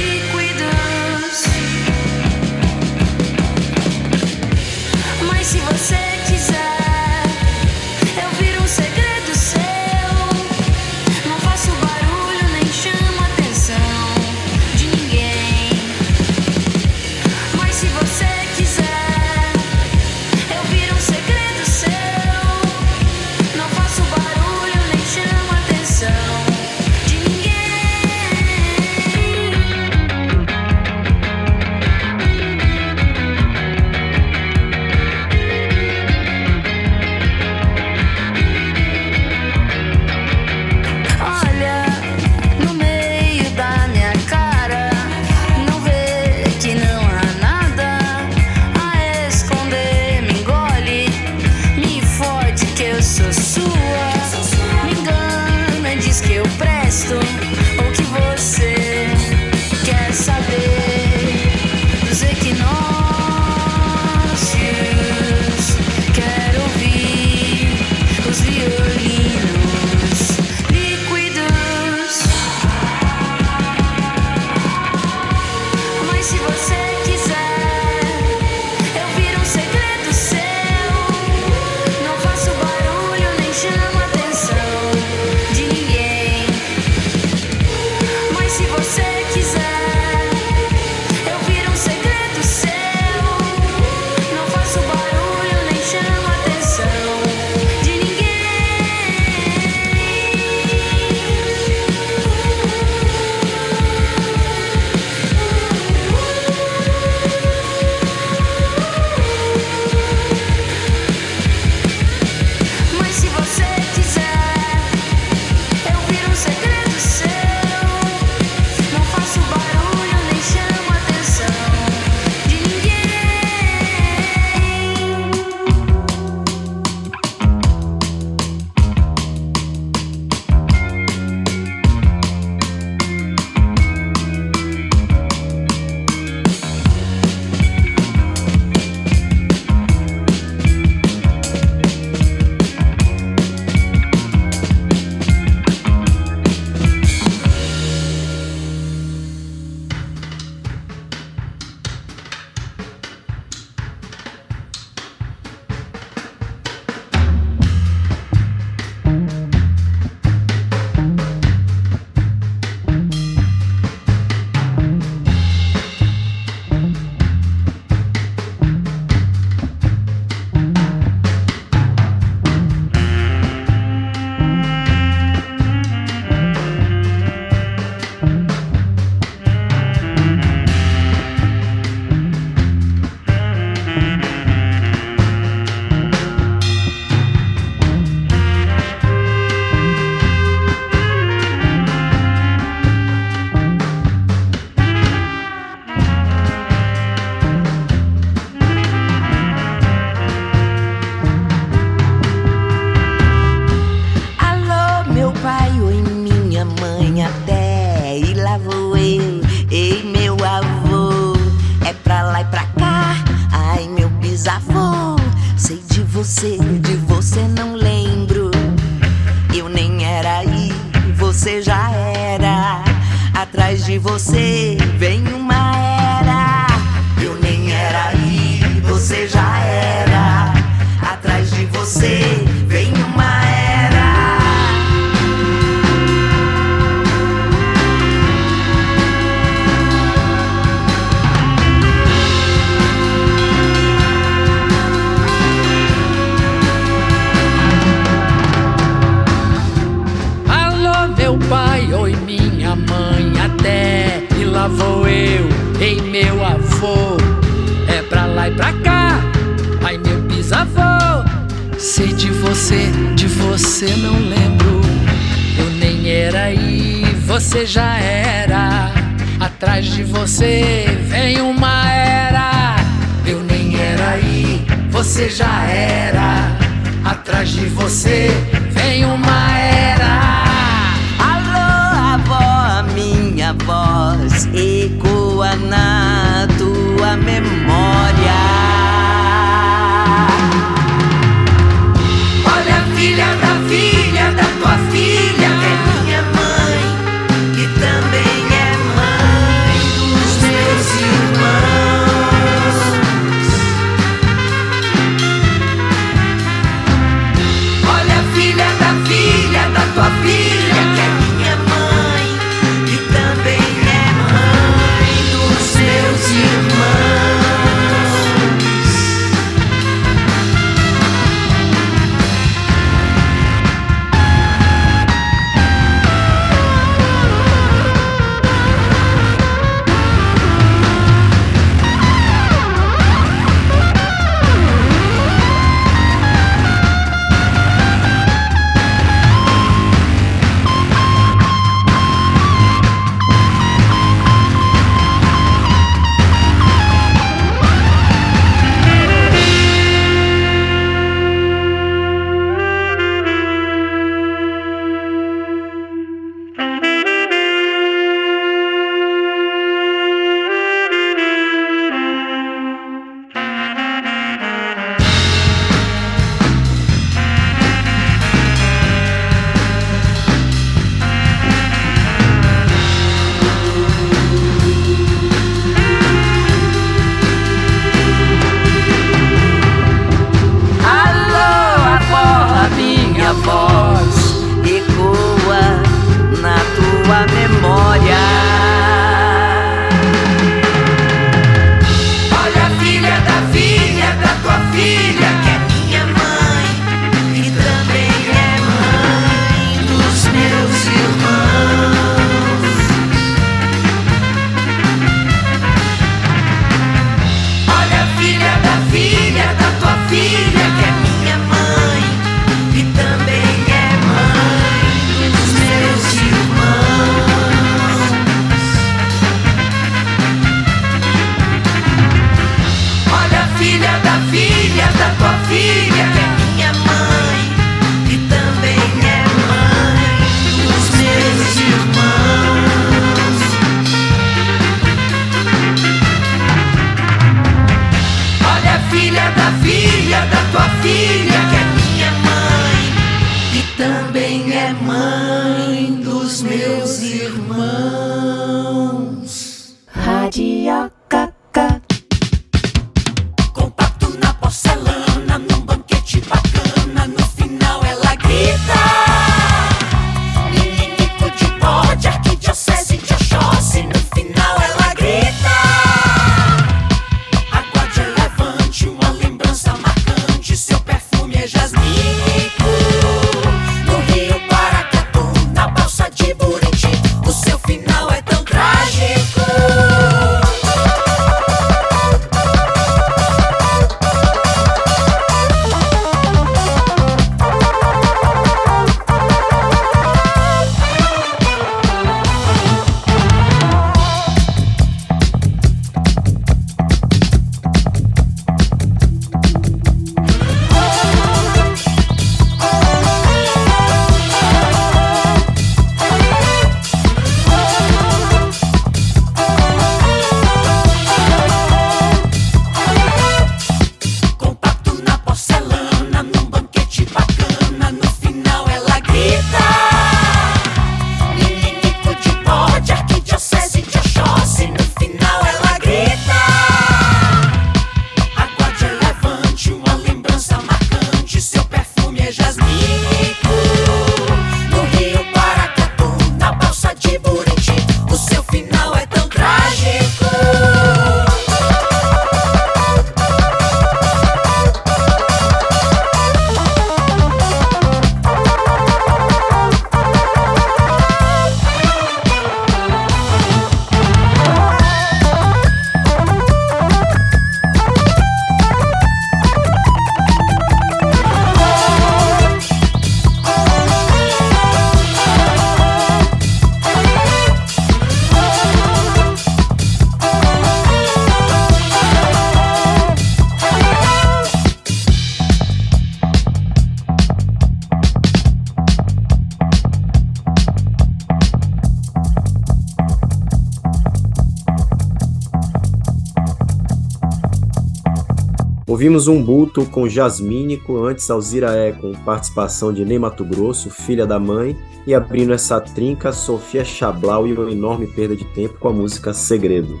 Ouvimos 589.02 589.26
um 589.26 589.42
bulto 589.42 589.84
com 589.86 590.08
Jasmínico, 590.08 591.04
antes 591.04 591.28
Alziraé 591.28 591.90
com 591.90 592.12
participação 592.12 592.92
de 592.92 593.04
Ney 593.04 593.18
Mato 593.18 593.44
Grosso, 593.44 593.90
filha 593.90 594.24
da 594.24 594.38
mãe, 594.38 594.78
e 595.04 595.12
abrindo 595.12 595.52
essa 595.52 595.80
trinca, 595.80 596.30
Sofia 596.30 596.84
Chablau 596.84 597.44
e 597.48 597.52
uma 597.52 597.68
enorme 597.68 598.06
perda 598.06 598.36
de 598.36 598.44
tempo 598.54 598.78
com 598.78 598.86
a 598.86 598.92
música 598.92 599.32
Segredo. 599.32 600.00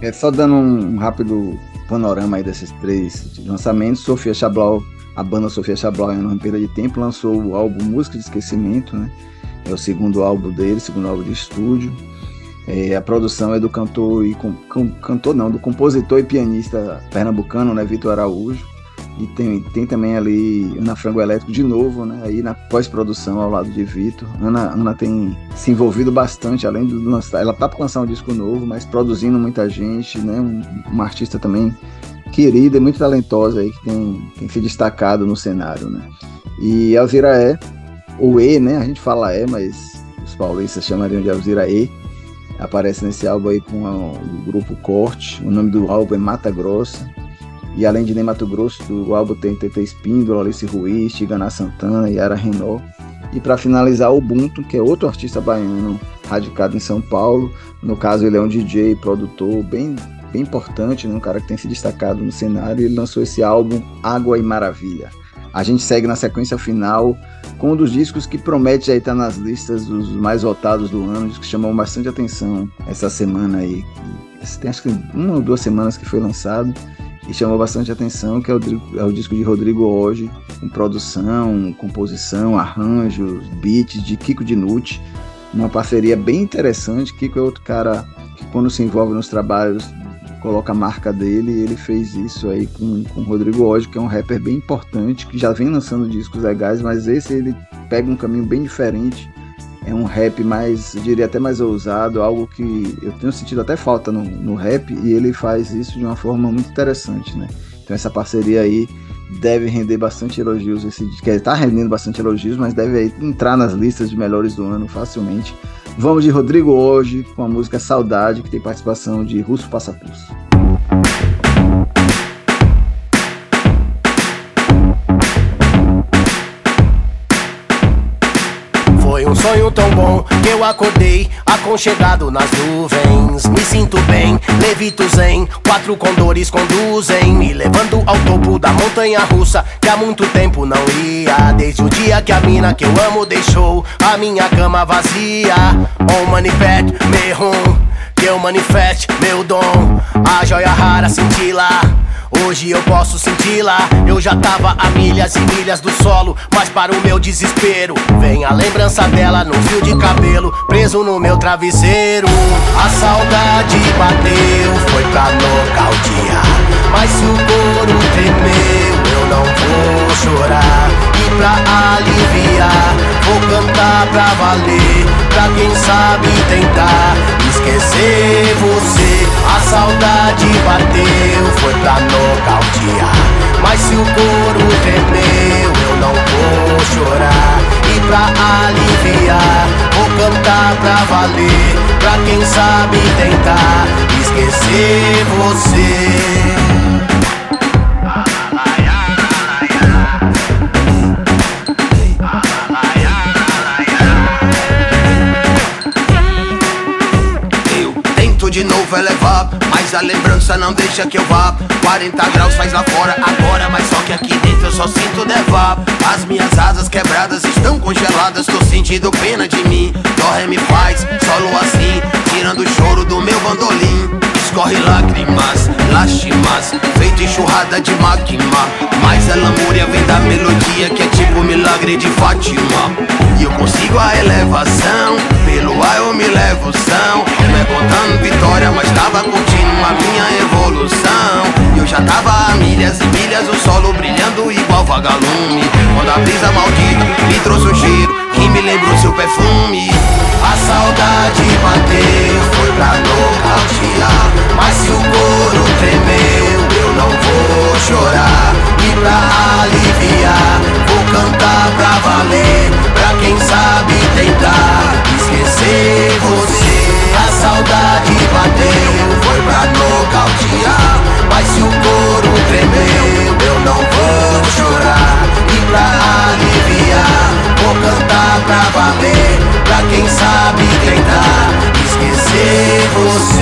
É 0.00 0.12
só 0.12 0.30
dando 0.30 0.54
um 0.54 0.98
rápido 0.98 1.58
panorama 1.88 2.36
aí 2.36 2.44
desses 2.44 2.70
três 2.80 3.44
lançamentos, 3.44 4.02
Sofia 4.02 4.32
Chablau, 4.32 4.84
a 5.16 5.22
banda 5.24 5.48
Sofia 5.48 5.74
Chablau, 5.74 6.12
em 6.12 6.20
enorme 6.20 6.38
perda 6.38 6.60
de 6.60 6.68
tempo, 6.68 7.00
lançou 7.00 7.42
o 7.42 7.56
álbum 7.56 7.86
Música 7.86 8.16
de 8.16 8.22
Esquecimento, 8.22 8.96
né? 8.96 9.10
É 9.68 9.72
o 9.72 9.76
segundo 9.76 10.22
álbum 10.22 10.52
dele, 10.52 10.78
segundo 10.78 11.08
álbum 11.08 11.24
de 11.24 11.32
estúdio. 11.32 11.92
É, 12.68 12.94
a 12.94 13.00
produção 13.00 13.54
é 13.54 13.58
do 13.58 13.70
cantor 13.70 14.26
e 14.26 14.34
com, 14.34 14.52
com, 14.52 14.90
cantor 14.90 15.34
não, 15.34 15.50
do 15.50 15.58
compositor 15.58 16.18
e 16.18 16.22
pianista 16.22 17.02
pernambucano, 17.10 17.72
né, 17.72 17.82
Vitor 17.82 18.12
Araújo. 18.12 18.62
E 19.18 19.26
tem, 19.28 19.60
tem 19.60 19.86
também 19.86 20.16
ali 20.16 20.76
Ana 20.78 20.94
Frango 20.94 21.20
Elétrico 21.20 21.50
de 21.50 21.62
novo, 21.62 22.04
né? 22.04 22.20
Aí 22.24 22.40
na 22.40 22.54
pós-produção 22.54 23.40
ao 23.40 23.50
lado 23.50 23.68
de 23.70 23.82
Vitor. 23.82 24.28
Ana, 24.40 24.70
Ana 24.70 24.94
tem 24.94 25.36
se 25.56 25.72
envolvido 25.72 26.12
bastante, 26.12 26.66
além 26.66 26.84
do 26.84 27.02
lançar. 27.10 27.40
Ela 27.40 27.52
tá 27.52 27.68
para 27.68 27.80
lançar 27.80 28.02
um 28.02 28.06
disco 28.06 28.32
novo, 28.32 28.64
mas 28.64 28.84
produzindo 28.84 29.36
muita 29.36 29.68
gente, 29.68 30.20
né? 30.20 30.38
Um, 30.38 30.62
uma 30.92 31.04
artista 31.04 31.36
também 31.36 31.74
querida 32.32 32.76
e 32.76 32.80
muito 32.80 32.98
talentosa 32.98 33.60
aí 33.60 33.72
que 33.72 33.82
tem, 33.82 34.30
tem 34.38 34.48
se 34.48 34.60
destacado 34.60 35.26
no 35.26 35.34
cenário, 35.34 35.88
né? 35.88 36.06
E 36.60 36.96
Alzira 36.96 37.34
é, 37.34 37.58
ou 38.20 38.40
E, 38.40 38.60
né? 38.60 38.76
A 38.76 38.84
gente 38.84 39.00
fala 39.00 39.34
E, 39.34 39.46
mas 39.46 40.04
os 40.22 40.36
paulistas 40.36 40.84
chamariam 40.84 41.22
de 41.22 41.30
Alzira 41.30 41.68
E 41.68 41.90
aparece 42.58 43.04
nesse 43.04 43.26
álbum 43.26 43.50
aí 43.50 43.60
com 43.60 43.84
o 43.84 44.42
grupo 44.46 44.74
Corte. 44.76 45.42
O 45.44 45.50
nome 45.50 45.70
do 45.70 45.90
álbum 45.90 46.14
é 46.14 46.18
Mata 46.18 46.50
Grossa. 46.50 47.08
E 47.76 47.86
além 47.86 48.04
de 48.04 48.12
Nem 48.12 48.24
Mato 48.24 48.44
Grosso, 48.44 48.82
o 48.92 49.14
álbum 49.14 49.36
tem 49.36 49.54
TT 49.54 49.80
Espíndola, 49.80 50.42
Alice 50.42 50.66
Ruiz, 50.66 51.12
Tigana 51.12 51.48
Santana, 51.48 52.10
Yara 52.10 52.34
Renault. 52.34 52.82
E 53.32 53.38
para 53.38 53.56
finalizar, 53.56 54.12
Ubuntu, 54.12 54.64
que 54.64 54.76
é 54.76 54.82
outro 54.82 55.06
artista 55.06 55.40
baiano 55.40 56.00
radicado 56.26 56.76
em 56.76 56.80
São 56.80 57.00
Paulo. 57.00 57.52
No 57.80 57.96
caso, 57.96 58.26
ele 58.26 58.36
é 58.36 58.40
um 58.40 58.48
DJ, 58.48 58.96
produtor 58.96 59.62
bem, 59.62 59.94
bem 60.32 60.42
importante, 60.42 61.06
né? 61.06 61.14
um 61.14 61.20
cara 61.20 61.40
que 61.40 61.46
tem 61.46 61.56
se 61.56 61.68
destacado 61.68 62.20
no 62.20 62.32
cenário. 62.32 62.84
Ele 62.84 62.94
lançou 62.96 63.22
esse 63.22 63.44
álbum 63.44 63.80
Água 64.02 64.36
e 64.38 64.42
Maravilha. 64.42 65.10
A 65.52 65.62
gente 65.62 65.82
segue 65.82 66.06
na 66.06 66.16
sequência 66.16 66.58
final 66.58 67.16
com 67.58 67.72
um 67.72 67.76
dos 67.76 67.92
discos 67.92 68.26
que 68.26 68.38
promete 68.38 68.90
aí 68.90 68.98
estar 68.98 69.14
nas 69.14 69.36
listas 69.36 69.86
dos 69.86 70.10
mais 70.10 70.42
votados 70.42 70.90
do 70.90 71.04
ano, 71.04 71.30
que 71.30 71.46
chamou 71.46 71.74
bastante 71.74 72.08
atenção 72.08 72.70
essa 72.86 73.08
semana 73.08 73.58
aí. 73.58 73.84
Tem 74.60 74.70
acho 74.70 74.82
que 74.82 74.88
uma 75.14 75.34
ou 75.34 75.42
duas 75.42 75.60
semanas 75.60 75.96
que 75.96 76.04
foi 76.04 76.20
lançado 76.20 76.72
e 77.28 77.34
chamou 77.34 77.58
bastante 77.58 77.92
atenção, 77.92 78.40
que 78.40 78.50
é 78.50 78.54
o, 78.54 78.60
é 78.96 79.04
o 79.04 79.12
disco 79.12 79.34
de 79.34 79.42
Rodrigo 79.42 79.84
hoje, 79.84 80.30
com 80.60 80.68
produção, 80.68 81.74
composição, 81.78 82.58
arranjos, 82.58 83.46
beats 83.60 84.02
de 84.02 84.16
Kiko 84.16 84.44
Dinucci, 84.44 85.00
uma 85.52 85.68
parceria 85.68 86.16
bem 86.16 86.42
interessante. 86.42 87.14
Kiko 87.14 87.38
é 87.38 87.42
outro 87.42 87.62
cara 87.62 88.06
que 88.36 88.46
quando 88.46 88.70
se 88.70 88.82
envolve 88.82 89.12
nos 89.12 89.28
trabalhos 89.28 89.84
coloca 90.40 90.72
a 90.72 90.74
marca 90.74 91.12
dele 91.12 91.52
e 91.52 91.60
ele 91.62 91.76
fez 91.76 92.14
isso 92.14 92.48
aí 92.48 92.66
com, 92.66 93.04
com 93.04 93.20
o 93.20 93.24
Rodrigo 93.24 93.64
Ojo, 93.64 93.88
que 93.88 93.98
é 93.98 94.00
um 94.00 94.06
rapper 94.06 94.40
bem 94.40 94.56
importante, 94.56 95.26
que 95.26 95.38
já 95.38 95.52
vem 95.52 95.68
lançando 95.68 96.08
discos 96.08 96.42
legais, 96.42 96.80
mas 96.80 97.06
esse 97.08 97.34
ele 97.34 97.54
pega 97.88 98.10
um 98.10 98.16
caminho 98.16 98.44
bem 98.44 98.62
diferente. 98.62 99.30
É 99.86 99.94
um 99.94 100.04
rap 100.04 100.44
mais, 100.44 100.94
eu 100.94 101.02
diria 101.02 101.24
até 101.24 101.38
mais 101.38 101.60
ousado, 101.60 102.20
algo 102.20 102.46
que 102.46 102.98
eu 103.00 103.12
tenho 103.12 103.32
sentido 103.32 103.62
até 103.62 103.74
falta 103.74 104.12
no, 104.12 104.22
no 104.22 104.54
rap, 104.54 104.92
e 104.92 105.12
ele 105.12 105.32
faz 105.32 105.72
isso 105.72 105.98
de 105.98 106.04
uma 106.04 106.16
forma 106.16 106.52
muito 106.52 106.68
interessante, 106.68 107.36
né? 107.38 107.48
Então 107.82 107.94
essa 107.94 108.10
parceria 108.10 108.60
aí 108.60 108.86
deve 109.40 109.66
render 109.66 109.96
bastante 109.96 110.40
elogios, 110.40 110.84
esse 110.84 111.06
que 111.22 111.30
está 111.30 111.54
rendendo 111.54 111.88
bastante 111.88 112.20
elogios, 112.20 112.56
mas 112.56 112.74
deve 112.74 113.12
entrar 113.20 113.56
nas 113.56 113.72
listas 113.72 114.10
de 114.10 114.16
melhores 114.16 114.54
do 114.54 114.64
ano 114.64 114.86
facilmente. 114.86 115.54
Vamos 116.00 116.22
de 116.22 116.30
Rodrigo 116.30 116.70
hoje 116.70 117.26
com 117.34 117.42
a 117.42 117.48
música 117.48 117.76
Saudade, 117.76 118.40
que 118.40 118.48
tem 118.48 118.60
participação 118.60 119.24
de 119.24 119.40
Russo 119.40 119.68
Passapulso. 119.68 120.32
Foi 129.02 129.26
um 129.26 129.34
sonho 129.34 129.72
tão 129.72 129.90
bom 129.90 130.24
que 130.40 130.50
eu 130.50 130.62
acordei 130.62 131.28
aconchegado 131.44 132.30
nas 132.30 132.48
nuvens. 132.52 133.46
Me 133.48 133.58
sinto 133.58 134.00
bem, 134.02 134.38
levito 134.68 135.08
zen. 135.08 135.48
Quatro 135.66 135.96
condores 135.96 136.50
conduzem, 136.50 137.32
me 137.32 137.54
levando 137.54 138.02
ao 138.06 138.18
topo 138.18 138.58
da 138.58 138.70
montanha 138.70 139.20
russa 139.20 139.64
que 139.80 139.88
há 139.88 139.96
muito 139.96 140.26
tempo 140.26 140.66
não 140.66 140.84
ia. 141.02 141.52
Desde 141.52 141.82
o 141.82 141.88
dia 141.88 142.20
que 142.20 142.32
a 142.32 142.40
mina 142.40 142.74
que 142.74 142.84
eu 142.84 142.92
amo 143.06 143.24
deixou 143.24 143.84
a 144.04 144.18
minha 144.18 144.46
cama 144.50 144.84
vazia. 144.84 145.54
On 146.00 146.30
manifest, 146.30 146.92
me 147.08 147.87
que 148.18 148.26
eu 148.26 148.38
manifeste 148.38 149.06
meu 149.20 149.44
dom. 149.44 150.00
A 150.24 150.44
joia 150.44 150.68
rara 150.68 151.08
cintila. 151.08 151.68
Hoje 152.44 152.70
eu 152.70 152.82
posso 152.82 153.18
senti-la. 153.18 153.78
Eu 154.06 154.20
já 154.20 154.34
tava 154.36 154.74
a 154.78 154.90
milhas 154.90 155.34
e 155.36 155.40
milhas 155.40 155.80
do 155.80 155.90
solo, 156.02 156.36
mas 156.54 156.68
para 156.68 156.92
o 156.92 157.00
meu 157.00 157.18
desespero, 157.18 157.94
vem 158.20 158.44
a 158.44 158.52
lembrança 158.52 159.02
dela 159.08 159.44
no 159.44 159.54
fio 159.54 159.80
de 159.82 159.96
cabelo, 159.96 160.52
preso 160.66 161.02
no 161.02 161.18
meu 161.18 161.36
travesseiro. 161.38 162.28
A 162.76 162.88
saudade 162.88 163.78
bateu, 163.98 164.74
foi 164.90 165.04
pra 165.10 165.24
nocautear. 165.32 166.44
Mas 166.92 167.10
se 167.10 167.24
o 167.24 167.34
couro 167.34 167.98
tremeu, 168.12 168.94
eu 169.12 169.26
não 169.28 169.44
vou 169.44 170.16
chorar. 170.16 171.17
Pra 171.38 171.54
aliviar, 171.94 172.96
vou 173.22 173.40
cantar 173.48 174.08
pra 174.10 174.24
valer. 174.40 175.06
Pra 175.28 175.44
quem 175.56 175.72
sabe 175.72 176.26
tentar 176.48 177.14
esquecer 177.48 178.56
você. 178.58 179.28
A 179.46 179.60
saudade 179.60 180.48
bateu, 180.66 181.46
foi 181.60 181.74
pra 181.74 181.94
nocautear. 182.00 183.14
Mas 183.62 183.78
se 183.78 183.94
o 183.94 184.04
couro 184.04 184.68
tremeu, 184.82 185.70
eu 185.88 185.96
não 186.00 186.12
vou 186.12 186.80
chorar. 186.92 187.60
E 187.94 188.00
pra 188.00 188.24
aliviar, 188.66 189.68
vou 189.92 190.08
cantar 190.18 190.74
pra 190.80 190.96
valer. 191.08 191.78
Pra 192.00 192.18
quem 192.26 192.44
sabe 192.44 192.98
tentar 193.16 193.86
esquecer 194.20 195.24
você. 195.38 196.77
De 208.88 208.94
novo 208.94 208.96
elevar 208.96 209.48
Mas 209.70 209.94
a 209.94 210.00
lembrança 210.00 210.56
não 210.56 210.72
deixa 210.72 211.06
que 211.06 211.18
eu 211.18 211.24
vá. 211.26 211.54
40 211.82 212.30
graus 212.30 212.54
faz 212.54 212.72
lá 212.72 212.82
fora 212.84 213.14
agora 213.14 213.68
Mas 213.70 213.86
só 213.88 213.96
que 214.02 214.12
aqui 214.12 214.34
dentro 214.38 214.66
eu 214.66 214.72
só 214.72 214.86
sinto 214.86 215.24
nevar 215.26 215.78
As 216.12 216.24
minhas 216.24 216.58
asas 216.58 216.88
quebradas 216.88 217.44
estão 217.44 217.78
congeladas 217.78 218.46
Tô 218.46 218.60
sentindo 218.64 219.10
pena 219.10 219.46
de 219.46 219.62
mim. 219.68 219.92
Dó, 220.16 220.48
me 220.48 220.58
faz, 220.58 221.00
solo 221.00 221.48
assim 221.60 222.00
Tirando 222.34 222.60
o 222.60 222.68
choro 222.68 223.04
do 223.04 223.20
meu 223.20 223.38
bandolim 223.40 224.37
Escorre 224.58 224.80
lágrimas, 224.80 225.70
lástimas 225.92 226.74
Feito 226.98 227.22
enxurrada 227.22 227.80
de 227.80 227.94
máquina 228.02 228.42
Mas 229.00 229.30
a 229.30 229.36
lamúria 229.36 229.86
vem 229.86 230.02
da 230.02 230.18
melodia 230.18 230.90
Que 230.90 231.04
é 231.04 231.06
tipo 231.06 231.44
milagre 231.44 231.96
de 231.96 232.08
Fátima. 232.08 232.90
E 233.38 233.44
eu 233.44 233.52
consigo 233.52 233.96
a 233.96 234.16
elevação 234.16 235.16
Pelo 235.46 235.80
ar 235.80 235.98
eu 235.98 236.12
me 236.12 236.26
levo 236.26 236.72
são. 236.72 237.18
Não 237.48 237.56
é 237.56 237.64
contando 237.66 238.20
vitória 238.20 238.72
Mas 238.72 238.90
tava 238.90 239.22
curtindo 239.22 239.84
a 239.86 239.92
minha 239.92 240.40
evolução. 240.42 241.76
Eu 241.76 241.86
já 241.86 242.00
tava 242.00 242.50
a 242.50 242.56
milhas 242.56 242.98
e 243.00 243.04
milhas 243.16 243.48
O 243.48 243.54
solo 243.54 243.92
brilhando 243.92 244.50
igual 244.50 244.84
vagalume. 244.84 245.62
Quando 245.94 246.10
a 246.10 246.18
brisa 246.18 246.50
maldita 246.50 247.04
me 247.28 247.38
trouxe 247.44 247.68
um 247.68 247.74
cheiro 247.76 248.27
Que 248.38 248.48
me 248.48 248.60
lembrou 248.60 248.96
seu 248.98 249.12
perfume 249.12 249.90
A 250.42 250.56
saudade 250.56 251.42
bateu 251.62 252.42
Foi 252.52 252.72
pra 252.72 252.86
nocautear 252.98 254.48
mas 254.60 254.74
se 254.74 254.90
o 254.90 254.96
couro 254.96 255.64
tremeu, 255.78 256.46
eu 256.82 256.92
não 256.94 257.08
vou 257.08 257.76
chorar. 257.78 258.54
E 258.82 258.90
pra 258.96 259.62
aliviar, 259.62 260.60
vou 260.88 261.04
cantar 261.12 261.70
pra 261.76 262.10
valer. 262.10 262.72
Pra 262.92 263.14
quem 263.20 263.38
sabe 263.38 263.94
tentar 264.16 264.94
esquecer 265.16 266.18
você. 266.20 266.78
A 267.16 267.32
saudade 267.40 268.12
bateu, 268.34 268.92
foi 269.22 269.40
pra 269.42 269.64
nocautear. 269.78 271.00
Mas 271.30 271.46
se 271.46 271.60
o 271.60 271.70
couro 271.70 272.34
tremeu, 272.48 273.36
eu 273.46 273.60
não 273.60 273.76
vou 273.76 274.44
chorar. 274.50 275.18
E 275.54 275.60
pra 275.70 275.86
aliviar, 276.32 277.32
vou 277.62 277.74
cantar 277.76 278.17
pra 278.48 278.62
valer, 278.70 279.38
pra 279.64 279.82
quem 279.90 280.08
sabe 280.08 280.64
tentar 280.82 281.50
esquecer 281.84 282.88
você. 282.94 283.37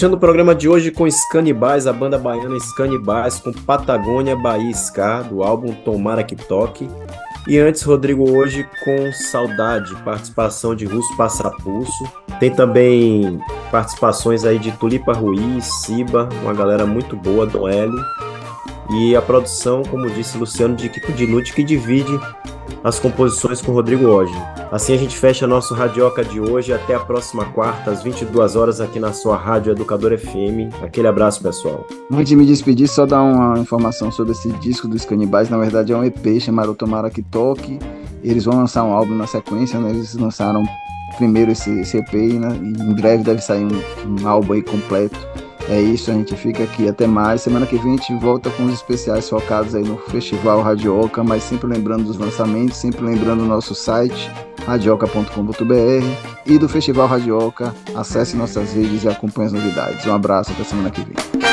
Fechando 0.00 0.16
o 0.16 0.18
programa 0.18 0.54
de 0.54 0.66
hoje 0.66 0.90
com 0.90 1.06
Scanibais, 1.10 1.86
a 1.86 1.92
banda 1.92 2.16
baiana 2.16 2.58
Scanibais, 2.58 3.38
com 3.38 3.52
Patagônia, 3.52 4.34
Bahia 4.34 4.70
Ska, 4.70 5.20
do 5.20 5.42
álbum 5.42 5.74
Tomara 5.74 6.24
Que 6.24 6.34
Toque. 6.34 6.88
E 7.46 7.58
antes, 7.58 7.82
Rodrigo, 7.82 8.30
hoje 8.30 8.66
com 8.82 9.12
Saudade, 9.12 9.94
participação 9.96 10.74
de 10.74 10.86
Russo 10.86 11.14
Passapulso. 11.18 12.10
Tem 12.38 12.50
também 12.50 13.38
participações 13.70 14.42
aí 14.46 14.58
de 14.58 14.72
Tulipa 14.72 15.12
Ruiz, 15.12 15.66
Siba, 15.82 16.30
uma 16.42 16.54
galera 16.54 16.86
muito 16.86 17.14
boa, 17.14 17.44
Dom 17.44 17.68
L. 17.68 17.92
E 18.92 19.14
a 19.14 19.20
produção, 19.20 19.82
como 19.82 20.08
disse 20.08 20.38
Luciano, 20.38 20.74
de 20.74 20.88
Kiko 20.88 21.12
Dinucci, 21.12 21.52
que 21.52 21.62
divide 21.62 22.18
as 22.82 22.98
composições 22.98 23.60
com 23.60 23.72
Rodrigo 23.72 24.06
Hoje. 24.06 24.32
Assim 24.72 24.94
a 24.94 24.96
gente 24.96 25.16
fecha 25.16 25.46
nosso 25.46 25.74
Radioca 25.74 26.24
de 26.24 26.40
hoje. 26.40 26.72
Até 26.72 26.94
a 26.94 27.00
próxima 27.00 27.44
quarta, 27.46 27.90
às 27.90 28.02
22 28.02 28.56
horas, 28.56 28.80
aqui 28.80 28.98
na 28.98 29.12
sua 29.12 29.36
Rádio 29.36 29.72
Educador 29.72 30.16
FM. 30.16 30.72
Aquele 30.82 31.08
abraço, 31.08 31.42
pessoal. 31.42 31.86
Antes 32.10 32.28
de 32.28 32.36
me 32.36 32.46
despedir, 32.46 32.88
só 32.88 33.04
dar 33.04 33.22
uma 33.22 33.58
informação 33.58 34.10
sobre 34.10 34.32
esse 34.32 34.50
disco 34.54 34.88
dos 34.88 35.04
Canibais. 35.04 35.50
Na 35.50 35.58
verdade, 35.58 35.92
é 35.92 35.96
um 35.96 36.04
EP 36.04 36.40
chamado 36.40 36.74
Tomara 36.74 37.10
Que 37.10 37.22
Toque. 37.22 37.78
Eles 38.22 38.44
vão 38.44 38.56
lançar 38.56 38.84
um 38.84 38.92
álbum 38.92 39.14
na 39.14 39.26
sequência, 39.26 39.78
né? 39.78 39.90
Eles 39.90 40.14
lançaram 40.14 40.62
primeiro 41.16 41.50
esse, 41.50 41.70
esse 41.80 41.98
EP, 41.98 42.12
né? 42.14 42.58
E 42.62 42.82
em 42.82 42.94
breve 42.94 43.22
deve 43.22 43.40
sair 43.40 43.64
um, 43.64 44.22
um 44.22 44.28
álbum 44.28 44.54
aí 44.54 44.62
completo 44.62 45.18
é 45.70 45.80
isso, 45.80 46.10
a 46.10 46.14
gente 46.14 46.34
fica 46.34 46.64
aqui. 46.64 46.88
Até 46.88 47.06
mais. 47.06 47.42
Semana 47.42 47.64
que 47.64 47.76
vem 47.76 47.94
a 47.94 47.96
gente 47.96 48.14
volta 48.16 48.50
com 48.50 48.64
os 48.64 48.74
especiais 48.74 49.28
focados 49.28 49.74
aí 49.74 49.84
no 49.84 49.96
Festival 49.96 50.60
Radioca, 50.62 51.22
mas 51.22 51.44
sempre 51.44 51.68
lembrando 51.68 52.04
dos 52.04 52.18
lançamentos, 52.18 52.76
sempre 52.76 53.04
lembrando 53.04 53.44
o 53.44 53.46
nosso 53.46 53.72
site, 53.72 54.30
radioca.com.br 54.66 56.04
e 56.44 56.58
do 56.58 56.68
Festival 56.68 57.06
Radioca. 57.06 57.72
Acesse 57.94 58.36
nossas 58.36 58.72
redes 58.72 59.04
e 59.04 59.08
acompanhe 59.08 59.46
as 59.46 59.52
novidades. 59.52 60.04
Um 60.06 60.14
abraço 60.14 60.50
até 60.50 60.64
semana 60.64 60.90
que 60.90 61.02
vem. 61.02 61.49